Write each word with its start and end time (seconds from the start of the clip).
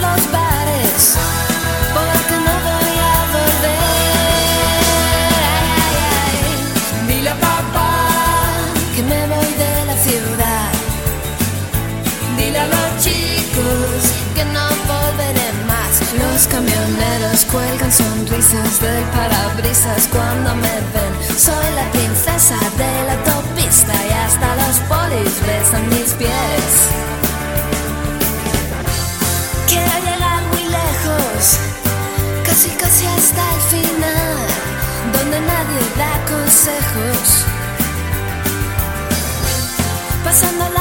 Los 0.00 0.30
bares, 0.32 1.16
porque 1.94 2.36
no 2.46 2.54
voy 2.68 2.94
a 3.12 3.14
volver. 3.34 3.82
Dile 7.08 7.30
a 7.30 7.34
papá 7.34 7.94
que 8.94 9.02
me 9.02 9.26
voy 9.26 9.50
de 9.62 9.74
la 9.86 9.96
ciudad. 9.96 10.70
Dile 12.36 12.58
a 12.58 12.66
los 12.66 12.88
chicos 13.04 14.12
que 14.34 14.44
no 14.46 14.66
volveré 14.88 15.48
más. 15.66 15.92
Los 16.22 16.46
camioneros 16.46 17.44
cuelgan 17.50 17.92
sonrisas 17.92 18.80
del 18.80 19.04
parabrisas 19.16 20.08
cuando 20.08 20.54
me 20.56 20.80
ven. 20.92 21.14
Soy 21.38 21.68
la 21.76 21.90
princesa 21.90 22.58
de 22.76 23.04
la 23.06 23.12
autopista 23.14 23.94
y 24.08 24.12
hasta 24.24 24.56
los 24.56 24.76
polis 24.88 25.34
besan 25.46 25.88
mis 25.90 26.12
pies. 26.14 27.11
Quiero 29.68 29.92
llegar 30.06 30.42
muy 30.52 30.64
lejos, 30.64 31.58
casi 32.44 32.70
casi 32.70 33.06
hasta 33.06 33.42
el 33.54 33.60
final, 33.72 34.36
donde 35.12 35.40
nadie 35.40 35.80
da 35.96 36.24
consejos. 36.26 37.44
Pasando 40.24 40.71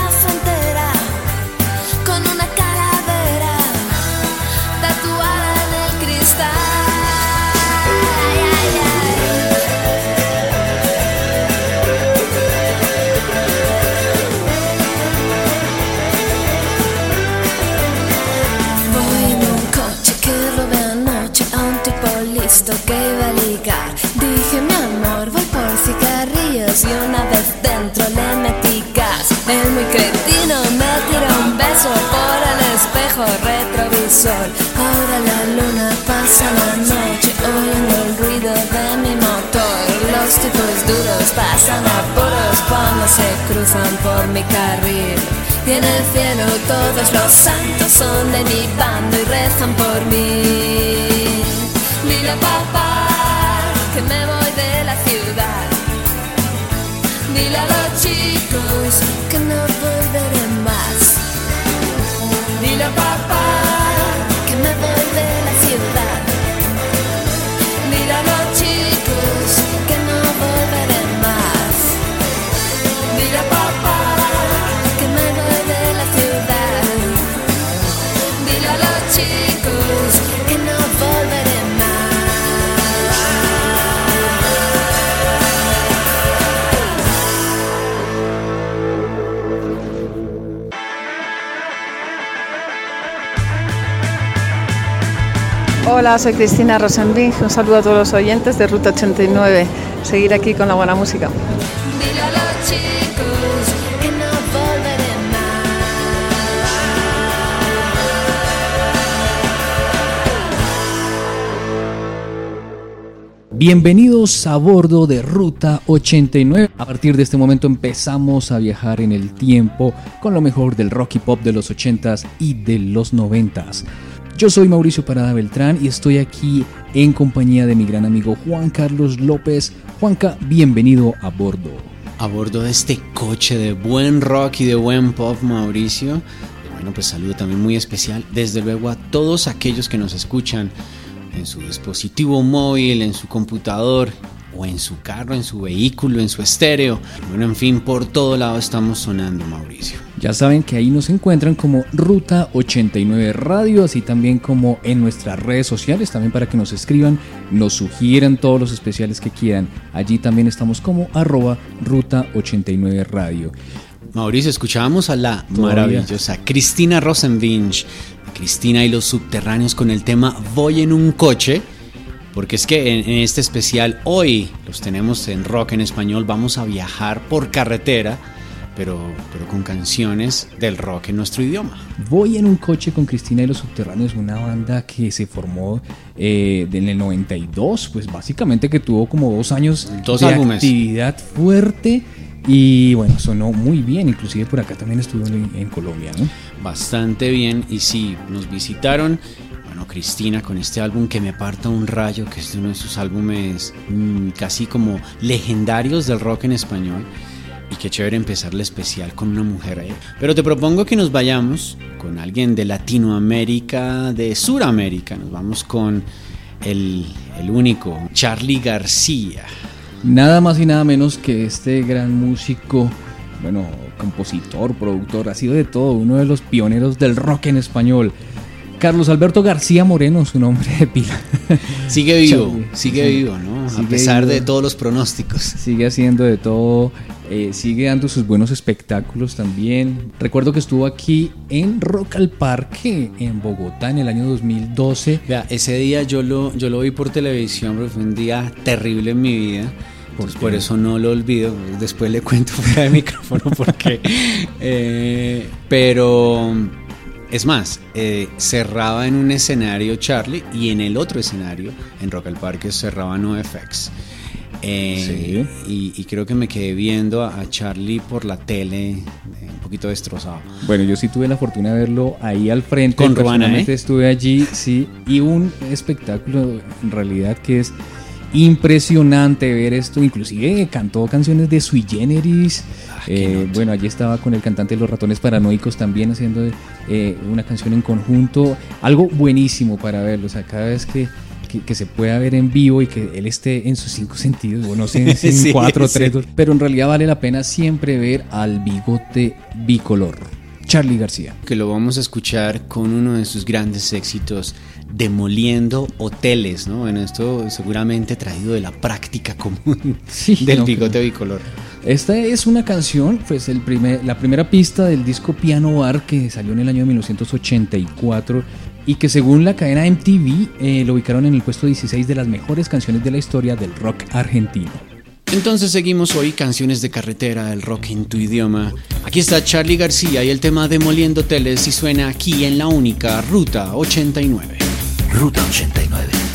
fui 29.82 29.86
cretino, 29.92 30.62
me 30.78 30.92
tiré 31.10 31.28
un 31.44 31.58
beso 31.58 31.90
por 32.14 32.38
el 32.52 32.60
espejo 32.76 33.26
retrovisor. 33.44 34.48
Ahora 34.78 35.18
la 35.30 35.40
luna 35.56 35.90
pasa 36.06 36.46
la 36.60 36.78
noche 36.78 37.32
oyendo 37.42 37.96
el 38.04 38.18
ruido 38.18 38.54
de 38.54 38.98
mi 39.04 39.16
motor. 39.16 39.86
Los 40.12 40.36
tipos 40.36 40.88
duros 40.88 41.32
pasan 41.36 41.84
apuros 41.86 42.58
cuando 42.70 43.08
se 43.08 43.28
cruzan 43.48 43.94
por 44.04 44.28
mi 44.28 44.44
carril. 44.44 45.20
Y 45.66 45.72
en 45.72 45.84
el 45.84 46.04
cielo 46.14 46.46
todos 46.68 47.14
los 47.14 47.32
santos 47.32 47.92
son 47.92 48.32
de 48.32 48.44
mi 48.44 48.68
bando 48.78 49.18
y 49.18 49.24
rezan 49.26 49.74
por 49.76 50.06
mí. 50.06 51.44
Dile 52.04 52.36
papá 52.38 53.08
que 53.94 54.02
me 54.02 54.26
voy 54.26 54.52
de 54.56 54.84
la 54.84 54.96
ciudad. 55.06 55.66
Dile 57.36 57.58
a 57.58 57.66
los 57.66 57.91
chicos 58.52 59.00
que 59.30 59.40
no 59.40 59.56
volverán 59.82 60.64
más. 60.64 61.18
Dile 62.62 62.84
a 62.84 62.90
papá. 62.90 63.81
Hola, 96.02 96.18
soy 96.18 96.34
Cristina 96.34 96.80
Rosenbing. 96.80 97.32
Un 97.44 97.52
saludo 97.52 97.76
a 97.76 97.82
todos 97.84 97.96
los 97.96 98.14
oyentes 98.14 98.58
de 98.58 98.66
Ruta 98.66 98.90
89. 98.90 99.68
Seguir 100.02 100.34
aquí 100.34 100.56
con 100.56 100.68
la 100.68 100.74
buena 100.74 100.96
música. 100.96 101.30
Bienvenidos 113.52 114.48
a 114.48 114.58
bordo 114.58 115.06
de 115.06 115.22
Ruta 115.22 115.82
89. 115.86 116.72
A 116.80 116.86
partir 116.88 117.16
de 117.16 117.22
este 117.22 117.38
momento 117.38 117.68
empezamos 117.68 118.52
a 118.52 118.58
viajar 118.58 119.02
en 119.02 119.12
el 119.12 119.36
tiempo 119.36 119.94
con 120.20 120.34
lo 120.34 120.42
mejor 120.42 120.76
del 120.76 120.90
rock 120.90 121.18
y 121.18 121.20
pop 121.20 121.42
de 121.42 121.54
los 121.54 121.70
80s 121.70 122.26
y 122.40 122.56
de 122.56 122.80
los 122.80 123.14
90s. 123.14 123.86
Yo 124.42 124.50
soy 124.50 124.68
Mauricio 124.68 125.06
Parada 125.06 125.34
Beltrán 125.34 125.78
y 125.84 125.88
estoy 125.88 126.18
aquí 126.18 126.66
en 126.96 127.14
compañía 127.14 127.68
de 127.68 127.76
mi 127.76 127.86
gran 127.86 128.06
amigo 128.06 128.36
Juan 128.44 128.72
Carlos 128.72 129.20
López. 129.20 129.72
Juanca, 130.00 130.36
bienvenido 130.42 131.14
a 131.22 131.30
bordo. 131.30 131.70
A 132.18 132.26
bordo 132.26 132.64
de 132.64 132.72
este 132.72 133.00
coche 133.14 133.56
de 133.56 133.74
buen 133.74 134.20
rock 134.20 134.62
y 134.62 134.66
de 134.66 134.74
buen 134.74 135.14
pop, 135.14 135.40
Mauricio. 135.44 136.24
Bueno, 136.74 136.92
pues 136.92 137.06
saludo 137.06 137.36
también 137.36 137.62
muy 137.62 137.76
especial, 137.76 138.26
desde 138.34 138.64
luego, 138.64 138.90
a 138.90 138.96
todos 138.96 139.46
aquellos 139.46 139.88
que 139.88 140.00
nos 140.00 140.16
escuchan 140.16 140.72
en 141.38 141.46
su 141.46 141.60
dispositivo 141.60 142.42
móvil, 142.42 143.04
en 143.04 143.14
su 143.14 143.28
computador 143.28 144.10
o 144.58 144.66
en 144.66 144.80
su 144.80 145.00
carro, 145.02 145.36
en 145.36 145.44
su 145.44 145.62
vehículo, 145.62 146.20
en 146.20 146.30
su 146.30 146.42
estéreo. 146.42 147.00
Bueno, 147.30 147.46
en 147.46 147.56
fin, 147.56 147.82
por 147.82 148.08
todo 148.08 148.36
lado 148.38 148.58
estamos 148.58 148.98
sonando, 148.98 149.46
Mauricio. 149.46 150.11
Ya 150.22 150.36
saben 150.36 150.62
que 150.62 150.78
ahí 150.78 150.92
nos 150.92 151.10
encuentran 151.10 151.56
como 151.56 151.84
Ruta 151.94 152.50
89 152.54 153.34
Radio, 153.34 153.84
así 153.84 154.02
también 154.02 154.38
como 154.38 154.78
en 154.84 155.02
nuestras 155.02 155.40
redes 155.40 155.66
sociales, 155.66 156.12
también 156.12 156.32
para 156.32 156.48
que 156.48 156.58
nos 156.58 156.74
escriban, 156.74 157.18
nos 157.50 157.74
sugieran 157.74 158.38
todos 158.38 158.60
los 158.60 158.72
especiales 158.72 159.20
que 159.20 159.32
quieran. 159.32 159.68
Allí 159.94 160.20
también 160.20 160.48
estamos 160.48 160.80
como 160.80 161.10
arroba 161.16 161.58
Ruta 161.84 162.28
89 162.36 163.04
Radio. 163.06 163.52
Mauricio, 164.14 164.52
escuchábamos 164.52 165.10
a 165.10 165.16
la 165.16 165.44
maravillosa 165.50 166.38
Cristina 166.46 167.00
Rosenvinch, 167.00 167.88
Cristina 168.36 168.86
y 168.86 168.90
los 168.90 169.06
subterráneos 169.06 169.74
con 169.74 169.90
el 169.90 170.04
tema 170.04 170.38
Voy 170.54 170.82
en 170.82 170.94
un 170.94 171.14
coche. 171.14 171.64
Porque 172.36 172.56
es 172.58 172.68
que 172.68 173.00
en, 173.00 173.10
este 173.10 173.42
especial 173.42 174.00
hoy 174.04 174.50
los 174.68 174.82
tenemos 174.82 175.28
en 175.28 175.44
rock 175.44 175.74
en 175.74 175.82
español, 175.82 176.26
vamos 176.26 176.60
a 176.60 176.64
viajar 176.64 177.28
por 177.28 177.50
carretera 177.50 178.20
pero, 178.82 179.00
pero 179.32 179.48
con 179.48 179.62
canciones 179.62 180.48
del 180.60 180.76
rock 180.76 181.10
en 181.10 181.18
nuestro 181.18 181.44
idioma. 181.44 181.78
Voy 182.10 182.38
en 182.38 182.48
un 182.48 182.56
coche 182.56 182.92
con 182.92 183.06
Cristina 183.06 183.44
y 183.44 183.46
los 183.46 183.58
Subterráneos, 183.58 184.16
una 184.16 184.40
banda 184.40 184.88
que 184.88 185.12
se 185.12 185.28
formó 185.28 185.84
eh, 186.18 186.68
en 186.74 186.90
el 186.90 186.98
92, 186.98 187.90
pues 187.94 188.08
básicamente 188.08 188.72
que 188.72 188.80
tuvo 188.80 189.06
como 189.06 189.32
dos 189.34 189.52
años 189.52 189.92
dos 190.04 190.22
de 190.22 190.30
álbumes. 190.30 190.56
actividad 190.56 191.16
fuerte 191.16 192.02
y 192.48 192.96
bueno, 192.96 193.20
sonó 193.20 193.52
muy 193.52 193.84
bien, 193.84 194.10
inclusive 194.10 194.48
por 194.48 194.60
acá 194.60 194.74
también 194.74 195.00
estuvo 195.00 195.28
en, 195.28 195.70
Colombia, 195.70 196.12
¿no? 196.18 196.28
Bastante 196.64 197.30
bien 197.30 197.64
y 197.70 197.82
sí, 197.82 198.18
nos 198.30 198.50
visitaron 198.50 199.20
bueno, 199.68 199.86
Cristina 199.86 200.42
con 200.42 200.58
este 200.58 200.82
álbum 200.82 201.08
que 201.08 201.22
me 201.22 201.30
aparta 201.30 201.70
un 201.70 201.86
rayo, 201.86 202.26
que 202.26 202.40
es 202.40 202.56
uno 202.56 202.70
de 202.70 202.76
sus 202.76 202.98
álbumes 202.98 203.76
mm, 203.90 204.30
casi 204.30 204.66
como 204.66 205.00
legendarios 205.22 206.08
del 206.08 206.20
rock 206.20 206.46
en 206.46 206.54
español. 206.54 207.06
Qué 207.82 207.90
chévere 207.90 208.16
empezar 208.16 208.54
la 208.54 208.62
especial 208.62 209.16
con 209.16 209.30
una 209.30 209.42
mujer 209.42 209.80
ahí. 209.80 209.92
Pero 210.20 210.36
te 210.36 210.44
propongo 210.44 210.86
que 210.86 210.96
nos 210.96 211.12
vayamos 211.12 211.80
con 211.98 212.20
alguien 212.20 212.54
de 212.54 212.64
Latinoamérica, 212.64 214.14
de 214.14 214.36
Suramérica. 214.36 215.16
Nos 215.16 215.32
vamos 215.32 215.64
con 215.64 216.04
el, 216.64 217.08
el 217.40 217.50
único, 217.50 218.00
Charlie 218.14 218.60
García. 218.60 219.46
Nada 220.04 220.42
más 220.42 220.60
y 220.60 220.68
nada 220.68 220.84
menos 220.84 221.18
que 221.18 221.44
este 221.44 221.82
gran 221.82 222.14
músico, 222.14 222.88
bueno, 223.42 223.66
compositor, 223.98 224.76
productor, 224.76 225.30
ha 225.30 225.34
sido 225.34 225.56
de 225.56 225.64
todo, 225.64 225.94
uno 225.94 226.18
de 226.18 226.26
los 226.26 226.42
pioneros 226.42 227.00
del 227.00 227.16
rock 227.16 227.48
en 227.48 227.58
español. 227.58 228.14
Carlos 228.78 229.10
Alberto 229.10 229.42
García 229.42 229.86
Moreno, 229.86 230.24
su 230.26 230.40
nombre 230.40 230.70
de 230.80 230.86
pila. 230.86 231.20
Sigue 231.88 232.20
vivo, 232.20 232.60
sigue 232.74 233.10
vivo, 233.10 233.38
¿no? 233.38 233.68
a 233.68 233.90
pesar 233.90 234.26
de 234.26 234.42
todos 234.42 234.62
los 234.62 234.76
pronósticos. 234.76 235.42
Sigue 235.42 235.86
haciendo 235.86 236.24
de 236.24 236.38
todo, 236.38 236.92
eh, 237.32 237.54
sigue 237.54 237.86
dando 237.86 238.10
sus 238.10 238.28
buenos 238.28 238.52
espectáculos 238.52 239.36
también. 239.36 240.12
Recuerdo 240.20 240.52
que 240.52 240.60
estuvo 240.60 240.86
aquí 240.86 241.32
en 241.48 241.80
Rock 241.80 242.18
al 242.18 242.30
Parque, 242.30 243.10
en 243.20 243.42
Bogotá, 243.42 243.90
en 243.90 244.00
el 244.00 244.10
año 244.10 244.26
2012. 244.26 245.22
Vea, 245.30 245.46
ese 245.50 245.78
día 245.78 246.04
yo 246.04 246.24
lo, 246.24 246.54
yo 246.58 246.70
lo 246.70 246.82
vi 246.82 246.92
por 246.92 247.10
televisión, 247.10 247.78
pero 247.78 247.90
fue 247.90 248.04
un 248.04 248.16
día 248.16 248.52
terrible 248.66 249.12
en 249.12 249.22
mi 249.22 249.38
vida. 249.38 249.72
Pues 250.18 250.36
por 250.36 250.54
eso 250.54 250.76
no 250.76 251.00
lo 251.00 251.12
olvido. 251.12 251.56
Después 251.80 252.12
le 252.12 252.20
cuento 252.20 252.52
fuera 252.54 252.84
de 252.84 252.90
micrófono 252.90 253.44
porque. 253.56 254.02
Eh, 254.64 255.48
pero 255.70 256.54
es 257.32 257.46
más, 257.46 257.80
eh, 257.96 258.28
cerraba 258.38 259.08
en 259.08 259.16
un 259.16 259.32
escenario 259.32 259.96
Charlie 259.96 260.44
y 260.54 260.70
en 260.70 260.82
el 260.82 260.98
otro 260.98 261.20
escenario, 261.20 261.72
en 262.02 262.12
Rock 262.12 262.28
al 262.28 262.36
Parque, 262.36 262.72
cerraba 262.72 263.18
NoFX. 263.18 263.90
Eh, 264.64 265.46
y, 265.68 266.04
creo 266.06 266.26
que 266.26 266.36
me 266.36 266.48
quedé 266.48 266.74
viendo 266.74 267.24
a, 267.24 267.50
Charlie 267.50 268.00
por 268.00 268.26
la 268.26 268.38
tele 268.38 268.92
eh, 268.92 268.98
un 269.50 269.60
poquito 269.62 269.88
destrozado. 269.88 270.40
Bueno, 270.68 270.84
yo 270.84 270.96
sí 270.96 271.08
tuve 271.08 271.28
la 271.28 271.38
fortuna 271.38 271.74
de 271.74 271.80
verlo 271.80 272.18
ahí 272.22 272.50
al 272.50 272.62
frente. 272.62 272.98
Con 272.98 273.16
Ruana, 273.16 273.60
¿eh? 273.60 273.66
Estuve 273.68 274.08
allí, 274.08 274.46
sí, 274.52 274.88
y 275.08 275.20
un 275.20 275.52
espectáculo 275.72 276.60
en 276.84 276.92
realidad 276.92 277.38
que 277.38 277.60
es 277.60 277.74
impresionante 278.34 279.54
ver 279.54 279.74
esto. 279.74 280.04
Inclusive 280.04 280.68
cantó 280.70 281.06
canciones 281.08 281.50
de 281.50 281.60
Sui 281.62 281.86
Generis. 281.88 282.64
Ah, 282.90 283.04
eh, 283.08 283.48
bueno, 283.54 283.72
allí 283.72 283.88
estaba 283.88 284.18
con 284.18 284.34
el 284.34 284.42
cantante 284.42 284.76
de 284.76 284.82
Los 284.82 284.90
Ratones 284.90 285.20
Paranoicos 285.20 285.78
también 285.78 286.12
haciendo 286.12 286.50
eh, 286.90 287.18
una 287.32 287.44
canción 287.44 287.74
en 287.74 287.82
conjunto. 287.82 288.58
Algo 288.82 289.08
buenísimo 289.08 289.78
para 289.78 290.02
verlo. 290.02 290.28
O 290.28 290.30
sea, 290.30 290.44
cada 290.44 290.66
vez 290.66 290.86
que, 290.86 291.08
que, 291.60 291.76
se 291.76 291.86
pueda 291.86 292.18
ver 292.20 292.36
en 292.36 292.52
vivo 292.52 292.82
y 292.82 292.88
que 292.88 293.12
él 293.16 293.28
esté 293.28 293.68
en 293.68 293.76
sus 293.76 293.92
cinco 293.92 294.16
sentidos, 294.16 294.66
o 294.68 294.76
no 294.76 294.88
sé, 294.88 295.02
en 295.22 295.52
cuatro, 295.52 295.88
tres, 295.88 296.12
dos, 296.12 296.26
pero 296.36 296.52
en 296.52 296.60
realidad 296.60 296.88
vale 296.88 297.06
la 297.06 297.20
pena 297.20 297.44
siempre 297.44 297.98
ver 297.98 298.26
al 298.32 298.60
bigote 298.60 299.36
bicolor. 299.66 300.18
Charlie 300.66 300.98
García. 300.98 301.36
Que 301.46 301.58
lo 301.58 301.68
vamos 301.70 301.98
a 301.98 302.00
escuchar 302.00 302.68
con 302.70 302.94
uno 302.94 303.14
de 303.14 303.26
sus 303.26 303.44
grandes 303.44 303.92
éxitos 303.92 304.56
demoliendo 304.94 305.88
hoteles, 305.98 306.68
¿no? 306.68 306.80
Bueno, 306.80 307.02
esto 307.02 307.50
seguramente 307.50 308.16
traído 308.16 308.54
de 308.54 308.62
la 308.62 308.72
práctica 308.72 309.36
común 309.36 309.98
del 310.46 310.64
bigote 310.64 311.02
bicolor. 311.02 311.42
Esta 311.86 312.18
es 312.18 312.46
una 312.46 312.64
canción, 312.64 313.20
pues 313.28 313.50
el 313.50 313.62
primer, 313.62 314.06
la 314.06 314.18
primera 314.18 314.50
pista 314.50 314.86
del 314.86 315.04
disco 315.04 315.34
Piano 315.34 315.80
Bar 315.80 316.06
que 316.06 316.30
salió 316.30 316.54
en 316.54 316.60
el 316.60 316.70
año 316.70 316.86
1984 316.86 318.44
y 318.92 318.96
que 318.96 319.08
según 319.08 319.46
la 319.46 319.56
cadena 319.56 319.90
MTV 319.90 320.50
eh, 320.60 320.84
lo 320.86 320.96
ubicaron 320.96 321.26
en 321.26 321.34
el 321.34 321.42
puesto 321.42 321.66
16 321.66 322.10
de 322.10 322.14
las 322.14 322.28
mejores 322.28 322.68
canciones 322.68 323.02
de 323.06 323.12
la 323.12 323.20
historia 323.20 323.56
del 323.56 323.74
rock 323.74 324.04
argentino. 324.12 324.70
Entonces 325.32 325.72
seguimos 325.72 326.14
hoy 326.18 326.34
canciones 326.34 326.82
de 326.82 326.90
carretera, 326.90 327.54
el 327.54 327.62
rock 327.62 327.86
en 327.92 328.04
tu 328.04 328.18
idioma. 328.18 328.74
Aquí 329.06 329.22
está 329.22 329.42
Charlie 329.46 329.78
García 329.78 330.26
y 330.26 330.30
el 330.30 330.42
tema 330.42 330.68
Demoliendo 330.68 331.22
Hoteles 331.22 331.66
y 331.68 331.72
suena 331.72 332.10
aquí 332.10 332.44
en 332.44 332.58
la 332.58 332.68
única 332.68 333.22
Ruta 333.22 333.74
89. 333.78 334.58
Ruta 335.14 335.42
89. 335.50 336.31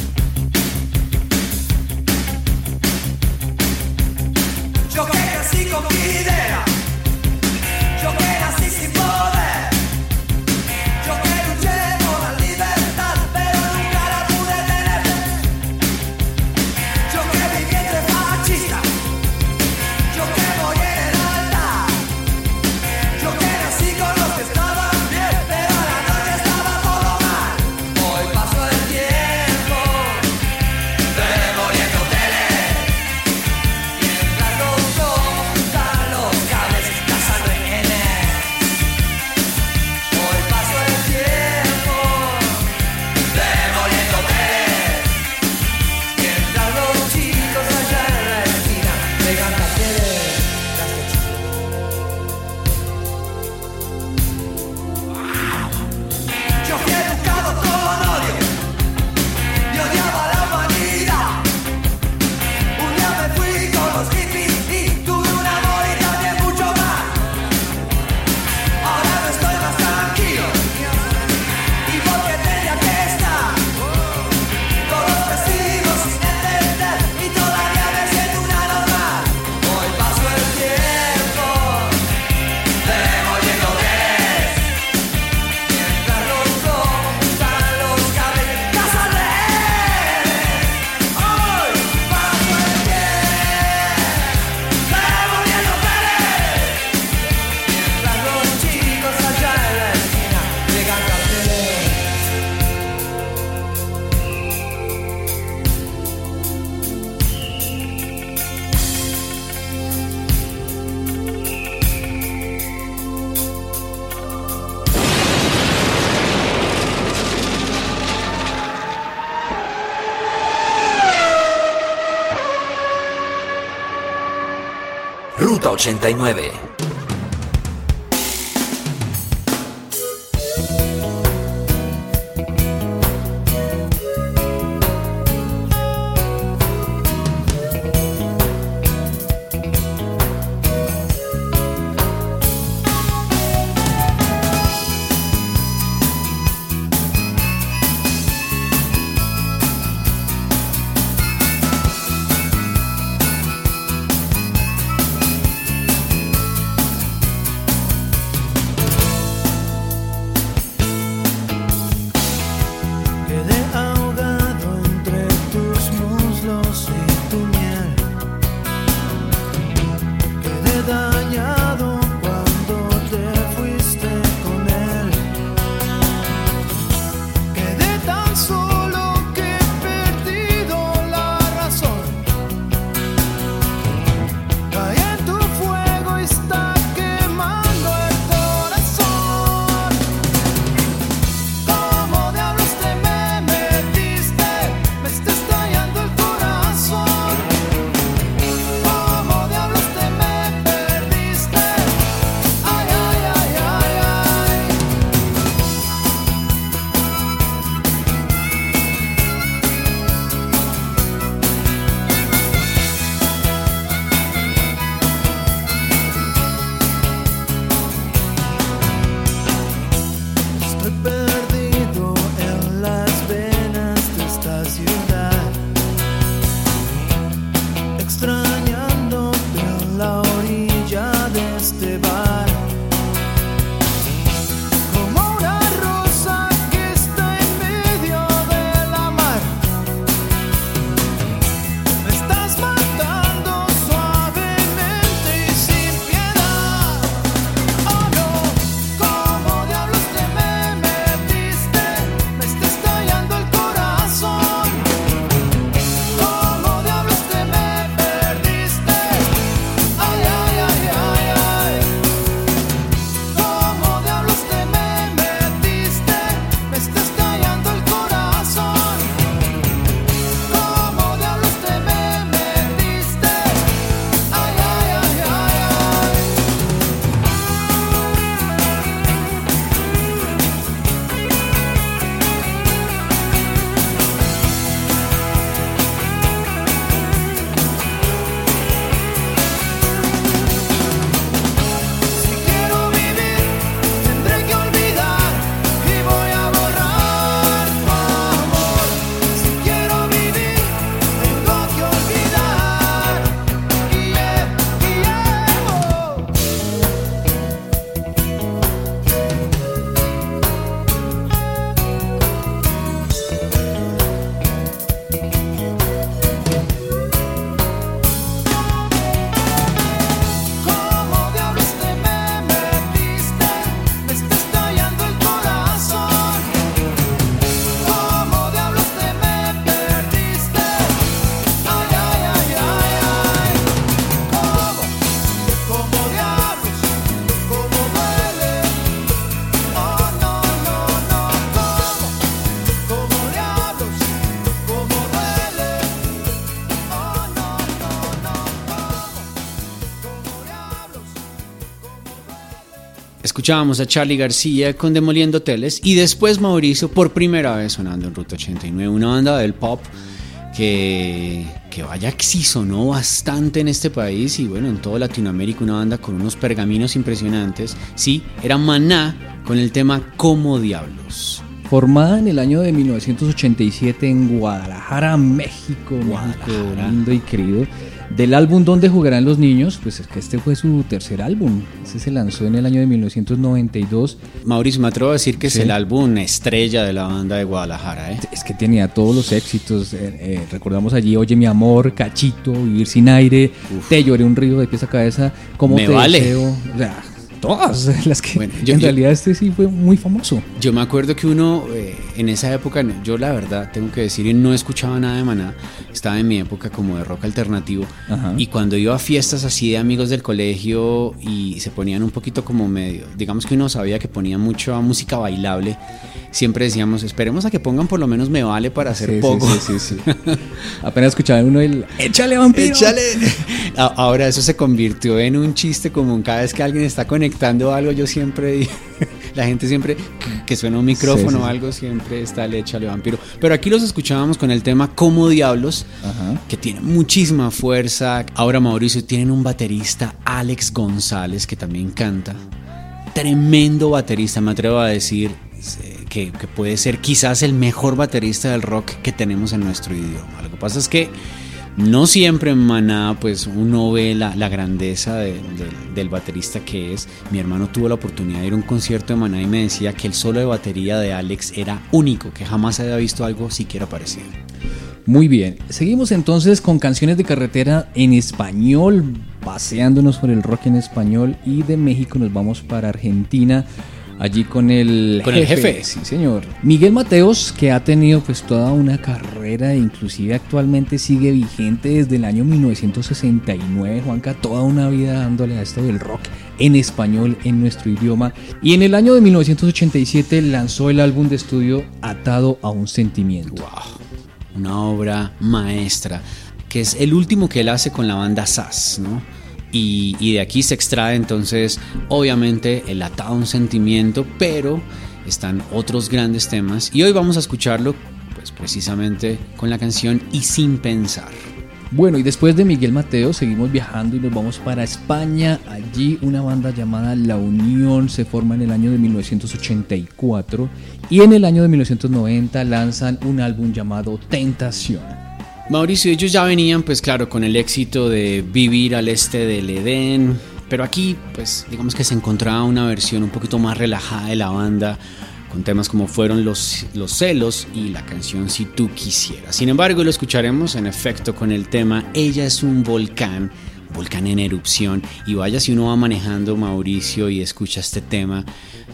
89. 125.76 126.55
Escuchábamos 353.46 353.78
a 353.78 353.86
Charlie 353.86 354.16
García 354.16 354.76
con 354.76 354.92
Demoliendo 354.92 355.38
Hoteles 355.38 355.80
y 355.84 355.94
después 355.94 356.40
Mauricio 356.40 356.90
por 356.90 357.12
primera 357.12 357.54
vez 357.54 357.74
sonando 357.74 358.08
en 358.08 358.14
Ruta 358.16 358.34
89, 358.34 358.88
una 358.92 359.06
banda 359.06 359.38
del 359.38 359.54
pop 359.54 359.80
que, 360.56 361.46
que 361.70 361.84
vaya 361.84 362.10
que 362.10 362.24
sí 362.24 362.42
sonó 362.42 362.88
bastante 362.88 363.60
en 363.60 363.68
este 363.68 363.88
país 363.88 364.40
y 364.40 364.48
bueno, 364.48 364.66
en 364.66 364.78
toda 364.78 364.98
Latinoamérica, 364.98 365.62
una 365.62 365.74
banda 365.74 365.98
con 365.98 366.16
unos 366.16 366.34
pergaminos 366.34 366.96
impresionantes. 366.96 367.76
Sí, 367.94 368.20
era 368.42 368.58
Maná 368.58 369.42
con 369.46 369.58
el 369.60 369.70
tema 369.70 370.02
Como 370.16 370.58
Diablos. 370.58 371.45
Formada 371.68 372.18
en 372.18 372.28
el 372.28 372.38
año 372.38 372.60
de 372.60 372.72
1987 372.72 374.08
en 374.08 374.38
Guadalajara, 374.38 375.16
México, 375.16 375.96
Guadalajara. 376.06 376.88
lindo 376.88 377.12
y 377.12 377.18
querido 377.20 377.66
del 378.14 378.34
álbum 378.34 378.64
Donde 378.64 378.88
jugarán 378.88 379.24
los 379.24 379.38
niños, 379.38 379.78
pues 379.82 380.00
es 380.00 380.06
que 380.06 380.18
este 380.18 380.38
fue 380.38 380.54
su 380.56 380.84
tercer 380.88 381.22
álbum. 381.22 381.62
Ese 381.84 381.98
se 381.98 382.10
lanzó 382.10 382.46
en 382.46 382.54
el 382.54 382.66
año 382.66 382.80
de 382.80 382.86
1992. 382.86 384.18
Mauricio, 384.44 384.80
me 384.80 384.88
atrevo 384.88 385.10
a 385.10 385.14
decir 385.14 385.38
que 385.38 385.48
es 385.48 385.56
el 385.56 385.70
álbum 385.70 386.16
estrella 386.18 386.84
de 386.84 386.92
la 386.92 387.04
banda 387.04 387.36
de 387.36 387.44
Guadalajara. 387.44 388.12
¿eh? 388.12 388.20
Es 388.32 388.44
que 388.44 388.54
tenía 388.54 388.88
todos 388.88 389.14
los 389.14 389.32
éxitos. 389.32 389.92
Eh, 389.94 390.16
eh, 390.20 390.46
recordamos 390.50 390.94
allí 390.94 391.16
Oye 391.16 391.36
mi 391.36 391.46
amor, 391.46 391.94
Cachito, 391.94 392.52
Vivir 392.52 392.86
sin 392.86 393.08
aire, 393.08 393.50
Te 393.88 394.02
lloré 394.02 394.24
un 394.24 394.36
río 394.36 394.58
de 394.58 394.66
pieza 394.66 394.86
a 394.86 394.90
cabeza, 394.90 395.32
como 395.56 395.76
me 395.76 395.86
te 395.86 395.92
vale. 395.92 396.20
deseo. 396.20 396.54
O 396.74 396.78
sea, 396.78 397.02
todas 397.46 398.06
las 398.06 398.22
que 398.22 398.50
en 398.66 398.80
realidad 398.80 399.12
este 399.12 399.34
sí 399.34 399.50
fue 399.50 399.68
muy 399.68 399.96
famoso. 399.96 400.42
Yo 400.60 400.72
me 400.72 400.80
acuerdo 400.80 401.14
que 401.14 401.26
uno 401.26 401.64
eh, 401.72 401.96
en 402.16 402.28
esa 402.28 402.52
época, 402.52 402.84
yo 403.04 403.18
la 403.18 403.32
verdad 403.32 403.70
tengo 403.72 403.92
que 403.92 404.02
decir, 404.02 404.34
no 404.34 404.52
escuchaba 404.52 404.98
nada 404.98 405.16
de 405.16 405.24
Maná, 405.24 405.54
estaba 405.92 406.18
en 406.18 406.26
mi 406.26 406.38
época 406.38 406.70
como 406.70 406.96
de 406.96 407.04
rock 407.04 407.24
alternativo 407.24 407.86
y 408.36 408.46
cuando 408.48 408.76
iba 408.76 408.94
a 408.94 408.98
fiestas 408.98 409.44
así 409.44 409.70
de 409.70 409.78
amigos 409.78 410.10
del 410.10 410.22
colegio 410.22 411.14
y 411.20 411.60
se 411.60 411.70
ponían 411.70 412.02
un 412.02 412.10
poquito 412.10 412.44
como 412.44 412.68
medio, 412.68 413.06
digamos 413.16 413.46
que 413.46 413.54
uno 413.54 413.68
sabía 413.68 413.98
que 413.98 414.08
ponían 414.08 414.40
mucho 414.40 414.80
música 414.82 415.18
bailable, 415.18 415.78
siempre 416.30 416.66
decíamos, 416.66 417.02
esperemos 417.02 417.44
a 417.44 417.50
que 417.50 417.60
pongan 417.60 417.86
por 417.86 418.00
lo 418.00 418.06
menos 418.06 418.30
Me 418.30 418.42
Vale 418.42 418.70
para 418.70 418.90
hacer 418.90 419.20
poco. 419.20 419.48
Sí, 419.48 419.78
sí, 419.78 419.96
sí, 419.96 420.12
Apenas 420.82 421.08
escuchaba 421.08 421.42
uno 421.42 421.60
el 421.60 421.84
¡Échale 421.98 422.36
vampiro! 422.36 422.74
¡Échale! 422.74 423.02
Ahora 423.76 424.28
eso 424.28 424.42
se 424.42 424.56
convirtió 424.56 425.18
en 425.18 425.36
un 425.36 425.54
chiste 425.54 425.90
común 425.90 426.22
cada 426.22 426.42
vez 426.42 426.54
que 426.54 426.62
alguien 426.62 426.84
está 426.84 427.06
conectando 427.36 427.74
algo, 427.74 427.92
yo 427.92 428.06
siempre 428.06 428.66
la 429.34 429.44
gente 429.44 429.68
siempre 429.68 429.96
que 430.46 430.56
suena 430.56 430.78
un 430.78 430.84
micrófono 430.86 431.40
o 431.40 431.44
algo 431.44 431.70
siempre 431.70 432.22
está 432.22 432.46
el 432.46 432.54
échale 432.54 432.86
vampiro. 432.86 433.18
Pero 433.40 433.54
aquí 433.54 433.68
los 433.68 433.82
escuchábamos 433.82 434.38
con 434.38 434.50
el 434.50 434.62
tema 434.62 434.94
Como 434.94 435.28
Diablos, 435.28 435.84
que 436.48 436.56
tiene 436.56 436.80
muchísima 436.80 437.50
fuerza. 437.50 438.24
Ahora 438.34 438.58
Mauricio 438.58 439.04
tienen 439.04 439.30
un 439.30 439.42
baterista 439.42 440.14
Alex 440.24 440.72
González 440.72 441.46
que 441.46 441.56
también 441.56 441.90
canta. 441.90 442.34
Tremendo 443.14 443.90
baterista, 443.90 444.40
me 444.40 444.52
atrevo 444.52 444.78
a 444.78 444.88
decir 444.88 445.30
que, 446.08 446.32
que 446.32 446.46
puede 446.46 446.78
ser 446.78 447.00
quizás 447.00 447.42
el 447.42 447.52
mejor 447.52 447.96
baterista 447.96 448.50
del 448.50 448.62
rock 448.62 448.92
que 449.02 449.12
tenemos 449.12 449.52
en 449.52 449.60
nuestro 449.60 449.94
idioma. 449.94 450.40
Lo 450.42 450.50
que 450.50 450.56
pasa 450.56 450.78
es 450.78 450.88
que 450.88 451.10
no 451.76 452.06
siempre 452.06 452.52
en 452.52 452.58
Maná, 452.58 453.16
pues 453.20 453.46
uno 453.46 453.92
ve 453.92 454.14
la, 454.14 454.48
grandeza 454.48 455.16
del 455.16 456.08
baterista 456.08 456.60
que 456.60 456.94
es. 456.94 457.08
Mi 457.30 457.38
hermano 457.38 457.68
tuvo 457.68 457.88
la 457.88 457.94
oportunidad 457.94 458.40
de 458.40 458.46
ir 458.46 458.52
a 458.52 458.56
un 458.56 458.62
concierto 458.62 459.12
de 459.12 459.20
Maná 459.20 459.42
y 459.42 459.46
me 459.46 459.62
decía 459.62 459.92
que 459.92 460.06
el 460.06 460.14
solo 460.14 460.40
de 460.40 460.46
batería 460.46 460.98
de 460.98 461.12
Alex 461.12 461.52
era 461.56 461.82
único, 461.92 462.32
que 462.32 462.46
jamás 462.46 462.80
había 462.80 462.96
visto 462.96 463.24
algo 463.24 463.50
siquiera 463.50 463.86
parecido. 463.86 464.26
Muy 465.04 465.28
bien, 465.28 465.58
seguimos 465.68 466.10
entonces 466.10 466.60
con 466.60 466.78
canciones 466.78 467.16
de 467.16 467.24
carretera 467.24 467.90
en 467.94 468.12
español, 468.12 469.14
paseándonos 469.44 470.16
por 470.16 470.30
el 470.30 470.42
rock 470.42 470.66
en 470.66 470.76
español 470.76 471.36
y 471.44 471.62
de 471.62 471.76
México 471.76 472.18
nos 472.18 472.32
vamos 472.32 472.62
para 472.62 472.88
Argentina 472.88 473.66
allí 474.18 474.44
con 474.44 474.70
el 474.70 475.20
con 475.24 475.34
el 475.34 475.46
jefe, 475.46 475.84
sí 475.84 476.00
señor. 476.02 476.44
Miguel 476.62 476.92
Mateos, 476.92 477.52
que 477.52 477.72
ha 477.72 477.84
tenido 477.84 478.20
pues 478.20 478.42
toda 478.42 478.72
una 478.72 478.98
carrera 478.98 479.74
inclusive 479.74 480.34
actualmente 480.34 480.98
sigue 480.98 481.30
vigente 481.32 481.88
desde 481.90 482.16
el 482.16 482.24
año 482.24 482.44
1969, 482.44 484.02
Juanca, 484.04 484.34
toda 484.34 484.62
una 484.62 484.88
vida 484.88 485.14
dándole 485.14 485.58
a 485.58 485.62
esto 485.62 485.82
del 485.82 486.00
rock 486.00 486.20
en 486.58 486.76
español 486.76 487.36
en 487.44 487.60
nuestro 487.60 487.90
idioma 487.90 488.32
y 488.62 488.74
en 488.74 488.82
el 488.82 488.94
año 488.94 489.14
de 489.14 489.20
1987 489.20 490.42
lanzó 490.42 490.90
el 490.90 491.00
álbum 491.00 491.28
de 491.28 491.36
estudio 491.36 491.84
Atado 492.00 492.58
a 492.62 492.70
un 492.70 492.88
sentimiento. 492.88 493.62
Wow, 493.62 494.62
una 494.62 494.80
obra 494.80 495.32
maestra 495.40 496.22
que 496.68 496.80
es 496.80 496.96
el 497.00 497.14
último 497.14 497.48
que 497.48 497.60
él 497.60 497.68
hace 497.68 497.90
con 497.90 498.08
la 498.08 498.14
banda 498.14 498.46
SAS, 498.46 498.98
¿no? 498.98 499.22
Y, 499.76 500.32
de 500.32 500.40
aquí 500.40 500.62
se 500.62 500.74
extrae 500.74 501.16
entonces 501.16 501.78
obviamente 502.08 502.84
el 502.88 503.02
atado 503.02 503.30
a 503.30 503.36
un 503.36 503.46
sentimiento, 503.46 504.26
pero 504.38 504.80
están 505.26 505.62
otros 505.72 506.08
grandes 506.08 506.48
temas 506.48 506.90
y 506.94 507.02
hoy 507.02 507.12
vamos 507.12 507.36
a 507.36 507.40
escucharlo 507.40 507.94
pues 508.34 508.52
precisamente 508.52 509.38
con 509.56 509.70
la 509.70 509.78
canción 509.78 510.22
Y 510.32 510.42
sin 510.42 510.78
pensar. 510.78 511.30
Bueno, 511.92 512.18
y 512.18 512.22
después 512.22 512.56
de 512.56 512.64
Miguel 512.64 512.92
Mateo 512.92 513.32
seguimos 513.32 513.70
viajando 513.70 514.16
y 514.16 514.20
nos 514.20 514.34
vamos 514.34 514.58
para 514.58 514.82
España. 514.82 515.60
Allí 515.68 516.18
una 516.20 516.42
banda 516.42 516.70
llamada 516.70 517.14
La 517.14 517.36
Unión 517.36 518.08
se 518.08 518.24
forma 518.24 518.56
en 518.56 518.62
el 518.62 518.72
año 518.72 518.90
de 518.90 518.98
1984 518.98 520.68
y 521.10 521.20
en 521.20 521.32
el 521.32 521.44
año 521.44 521.62
de 521.62 521.68
1990 521.68 522.64
lanzan 522.64 523.18
un 523.24 523.40
álbum 523.40 523.72
llamado 523.72 524.18
Tentación. 524.28 525.25
Mauricio, 525.68 526.12
ellos 526.12 526.30
ya 526.30 526.44
venían, 526.44 526.84
pues 526.84 527.02
claro, 527.02 527.28
con 527.28 527.42
el 527.42 527.56
éxito 527.56 528.08
de 528.08 528.44
vivir 528.46 528.94
al 528.94 529.08
este 529.08 529.46
del 529.46 529.68
Edén, 529.68 530.38
pero 530.68 530.84
aquí, 530.84 531.16
pues 531.34 531.66
digamos 531.68 531.96
que 531.96 532.04
se 532.04 532.14
encontraba 532.14 532.62
una 532.62 532.86
versión 532.86 533.24
un 533.24 533.30
poquito 533.30 533.58
más 533.58 533.76
relajada 533.76 534.28
de 534.28 534.36
la 534.36 534.48
banda, 534.50 534.96
con 535.50 535.64
temas 535.64 535.88
como 535.88 536.06
fueron 536.06 536.44
los, 536.44 536.86
los 536.94 537.12
celos 537.12 537.66
y 537.74 537.88
la 537.88 538.06
canción 538.06 538.48
Si 538.48 538.64
tú 538.64 538.90
quisieras. 538.94 539.56
Sin 539.56 539.68
embargo, 539.68 540.04
lo 540.04 540.10
escucharemos 540.10 540.76
en 540.76 540.86
efecto 540.86 541.34
con 541.34 541.50
el 541.50 541.68
tema 541.68 542.04
Ella 542.14 542.44
es 542.44 542.62
un 542.62 542.84
volcán, 542.84 543.50
volcán 543.96 544.26
en 544.26 544.38
erupción, 544.38 545.02
y 545.26 545.34
vaya 545.34 545.58
si 545.58 545.72
uno 545.72 545.86
va 545.86 545.96
manejando 545.96 546.56
Mauricio 546.56 547.28
y 547.28 547.40
escucha 547.40 547.80
este 547.80 548.00
tema 548.00 548.44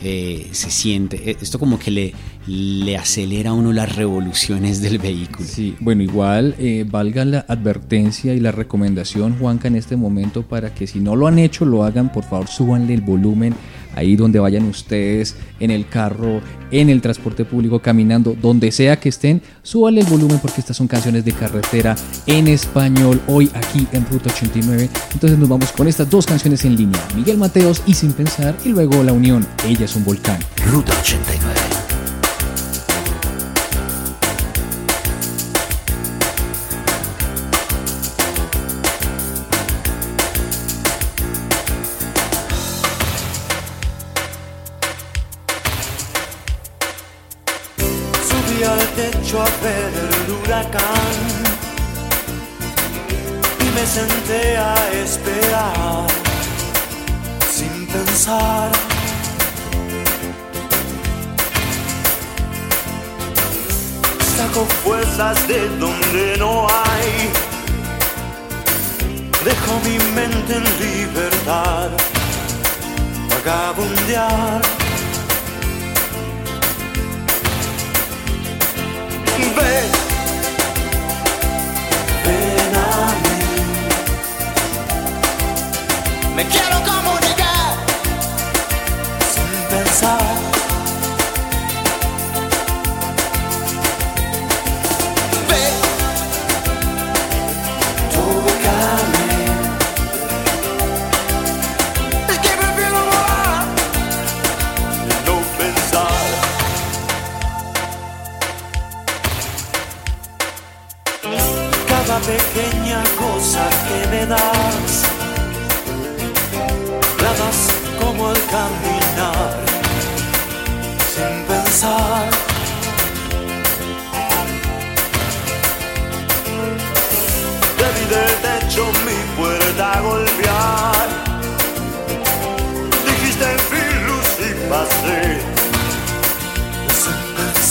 eh, 0.02 0.48
se 0.52 0.70
siente, 0.70 1.30
eh, 1.30 1.36
esto 1.40 1.58
como 1.58 1.78
que 1.78 1.90
le, 1.90 2.14
le 2.46 2.96
acelera 2.96 3.50
a 3.50 3.52
uno 3.52 3.72
las 3.72 3.94
revoluciones 3.94 4.80
del 4.80 4.98
vehículo. 4.98 5.46
Sí, 5.46 5.76
bueno, 5.80 6.02
igual 6.02 6.56
eh, 6.58 6.84
valga 6.88 7.24
la 7.24 7.44
advertencia 7.46 8.34
y 8.34 8.40
la 8.40 8.52
recomendación, 8.52 9.38
Juanca, 9.38 9.68
en 9.68 9.76
este 9.76 9.96
momento 9.96 10.42
para 10.42 10.74
que 10.74 10.86
si 10.86 10.98
no 10.98 11.14
lo 11.14 11.26
han 11.26 11.38
hecho, 11.38 11.64
lo 11.64 11.84
hagan, 11.84 12.10
por 12.10 12.24
favor, 12.24 12.48
súbanle 12.48 12.94
el 12.94 13.02
volumen 13.02 13.54
ahí 13.94 14.16
donde 14.16 14.38
vayan 14.38 14.64
ustedes, 14.64 15.36
en 15.60 15.70
el 15.70 15.88
carro, 15.88 16.40
en 16.70 16.88
el 16.88 17.00
transporte 17.00 17.44
público, 17.44 17.80
caminando, 17.80 18.36
donde 18.40 18.72
sea 18.72 18.98
que 18.98 19.08
estén, 19.08 19.42
súbanle 19.62 20.00
el 20.00 20.06
volumen 20.06 20.38
porque 20.40 20.60
estas 20.60 20.76
son 20.76 20.88
canciones 20.88 21.24
de 21.24 21.32
carretera 21.32 21.94
en 22.26 22.48
español 22.48 23.20
hoy 23.26 23.50
aquí 23.54 23.86
en 23.92 24.06
Ruta 24.06 24.30
89. 24.30 24.88
Entonces 25.12 25.38
nos 25.38 25.48
vamos 25.48 25.72
con 25.72 25.88
estas 25.88 26.08
dos 26.08 26.26
canciones 26.26 26.64
en 26.64 26.76
línea, 26.76 27.00
Miguel 27.14 27.38
Mateos 27.38 27.82
y 27.86 27.94
Sin 27.94 28.12
Pensar 28.12 28.56
y 28.64 28.70
luego 28.70 29.02
La 29.02 29.12
Unión, 29.12 29.46
ella 29.66 29.84
es 29.84 29.96
un 29.96 30.04
volcán. 30.04 30.38
Ruta 30.70 30.92
89. 31.00 31.81
A 49.40 49.44
ver 49.62 49.92
el 49.94 50.30
huracán 50.30 50.82
y 53.60 53.64
me 53.74 53.86
senté 53.86 54.58
a 54.58 54.74
esperar 54.92 56.06
sin 57.50 57.86
pensar. 57.86 58.70
Saco 64.36 64.66
fuerzas 64.84 65.48
de 65.48 65.66
donde 65.78 66.36
no 66.38 66.66
hay. 66.68 67.30
Dejo 69.44 69.80
mi 69.86 69.98
mente 70.14 70.56
en 70.56 70.64
libertad, 70.78 71.90
vagabundear. 73.30 74.81
Me 86.34 86.44
quiero 86.46 86.82
comunicar 86.82 87.76
sin 89.32 89.68
pensar. 89.68 90.51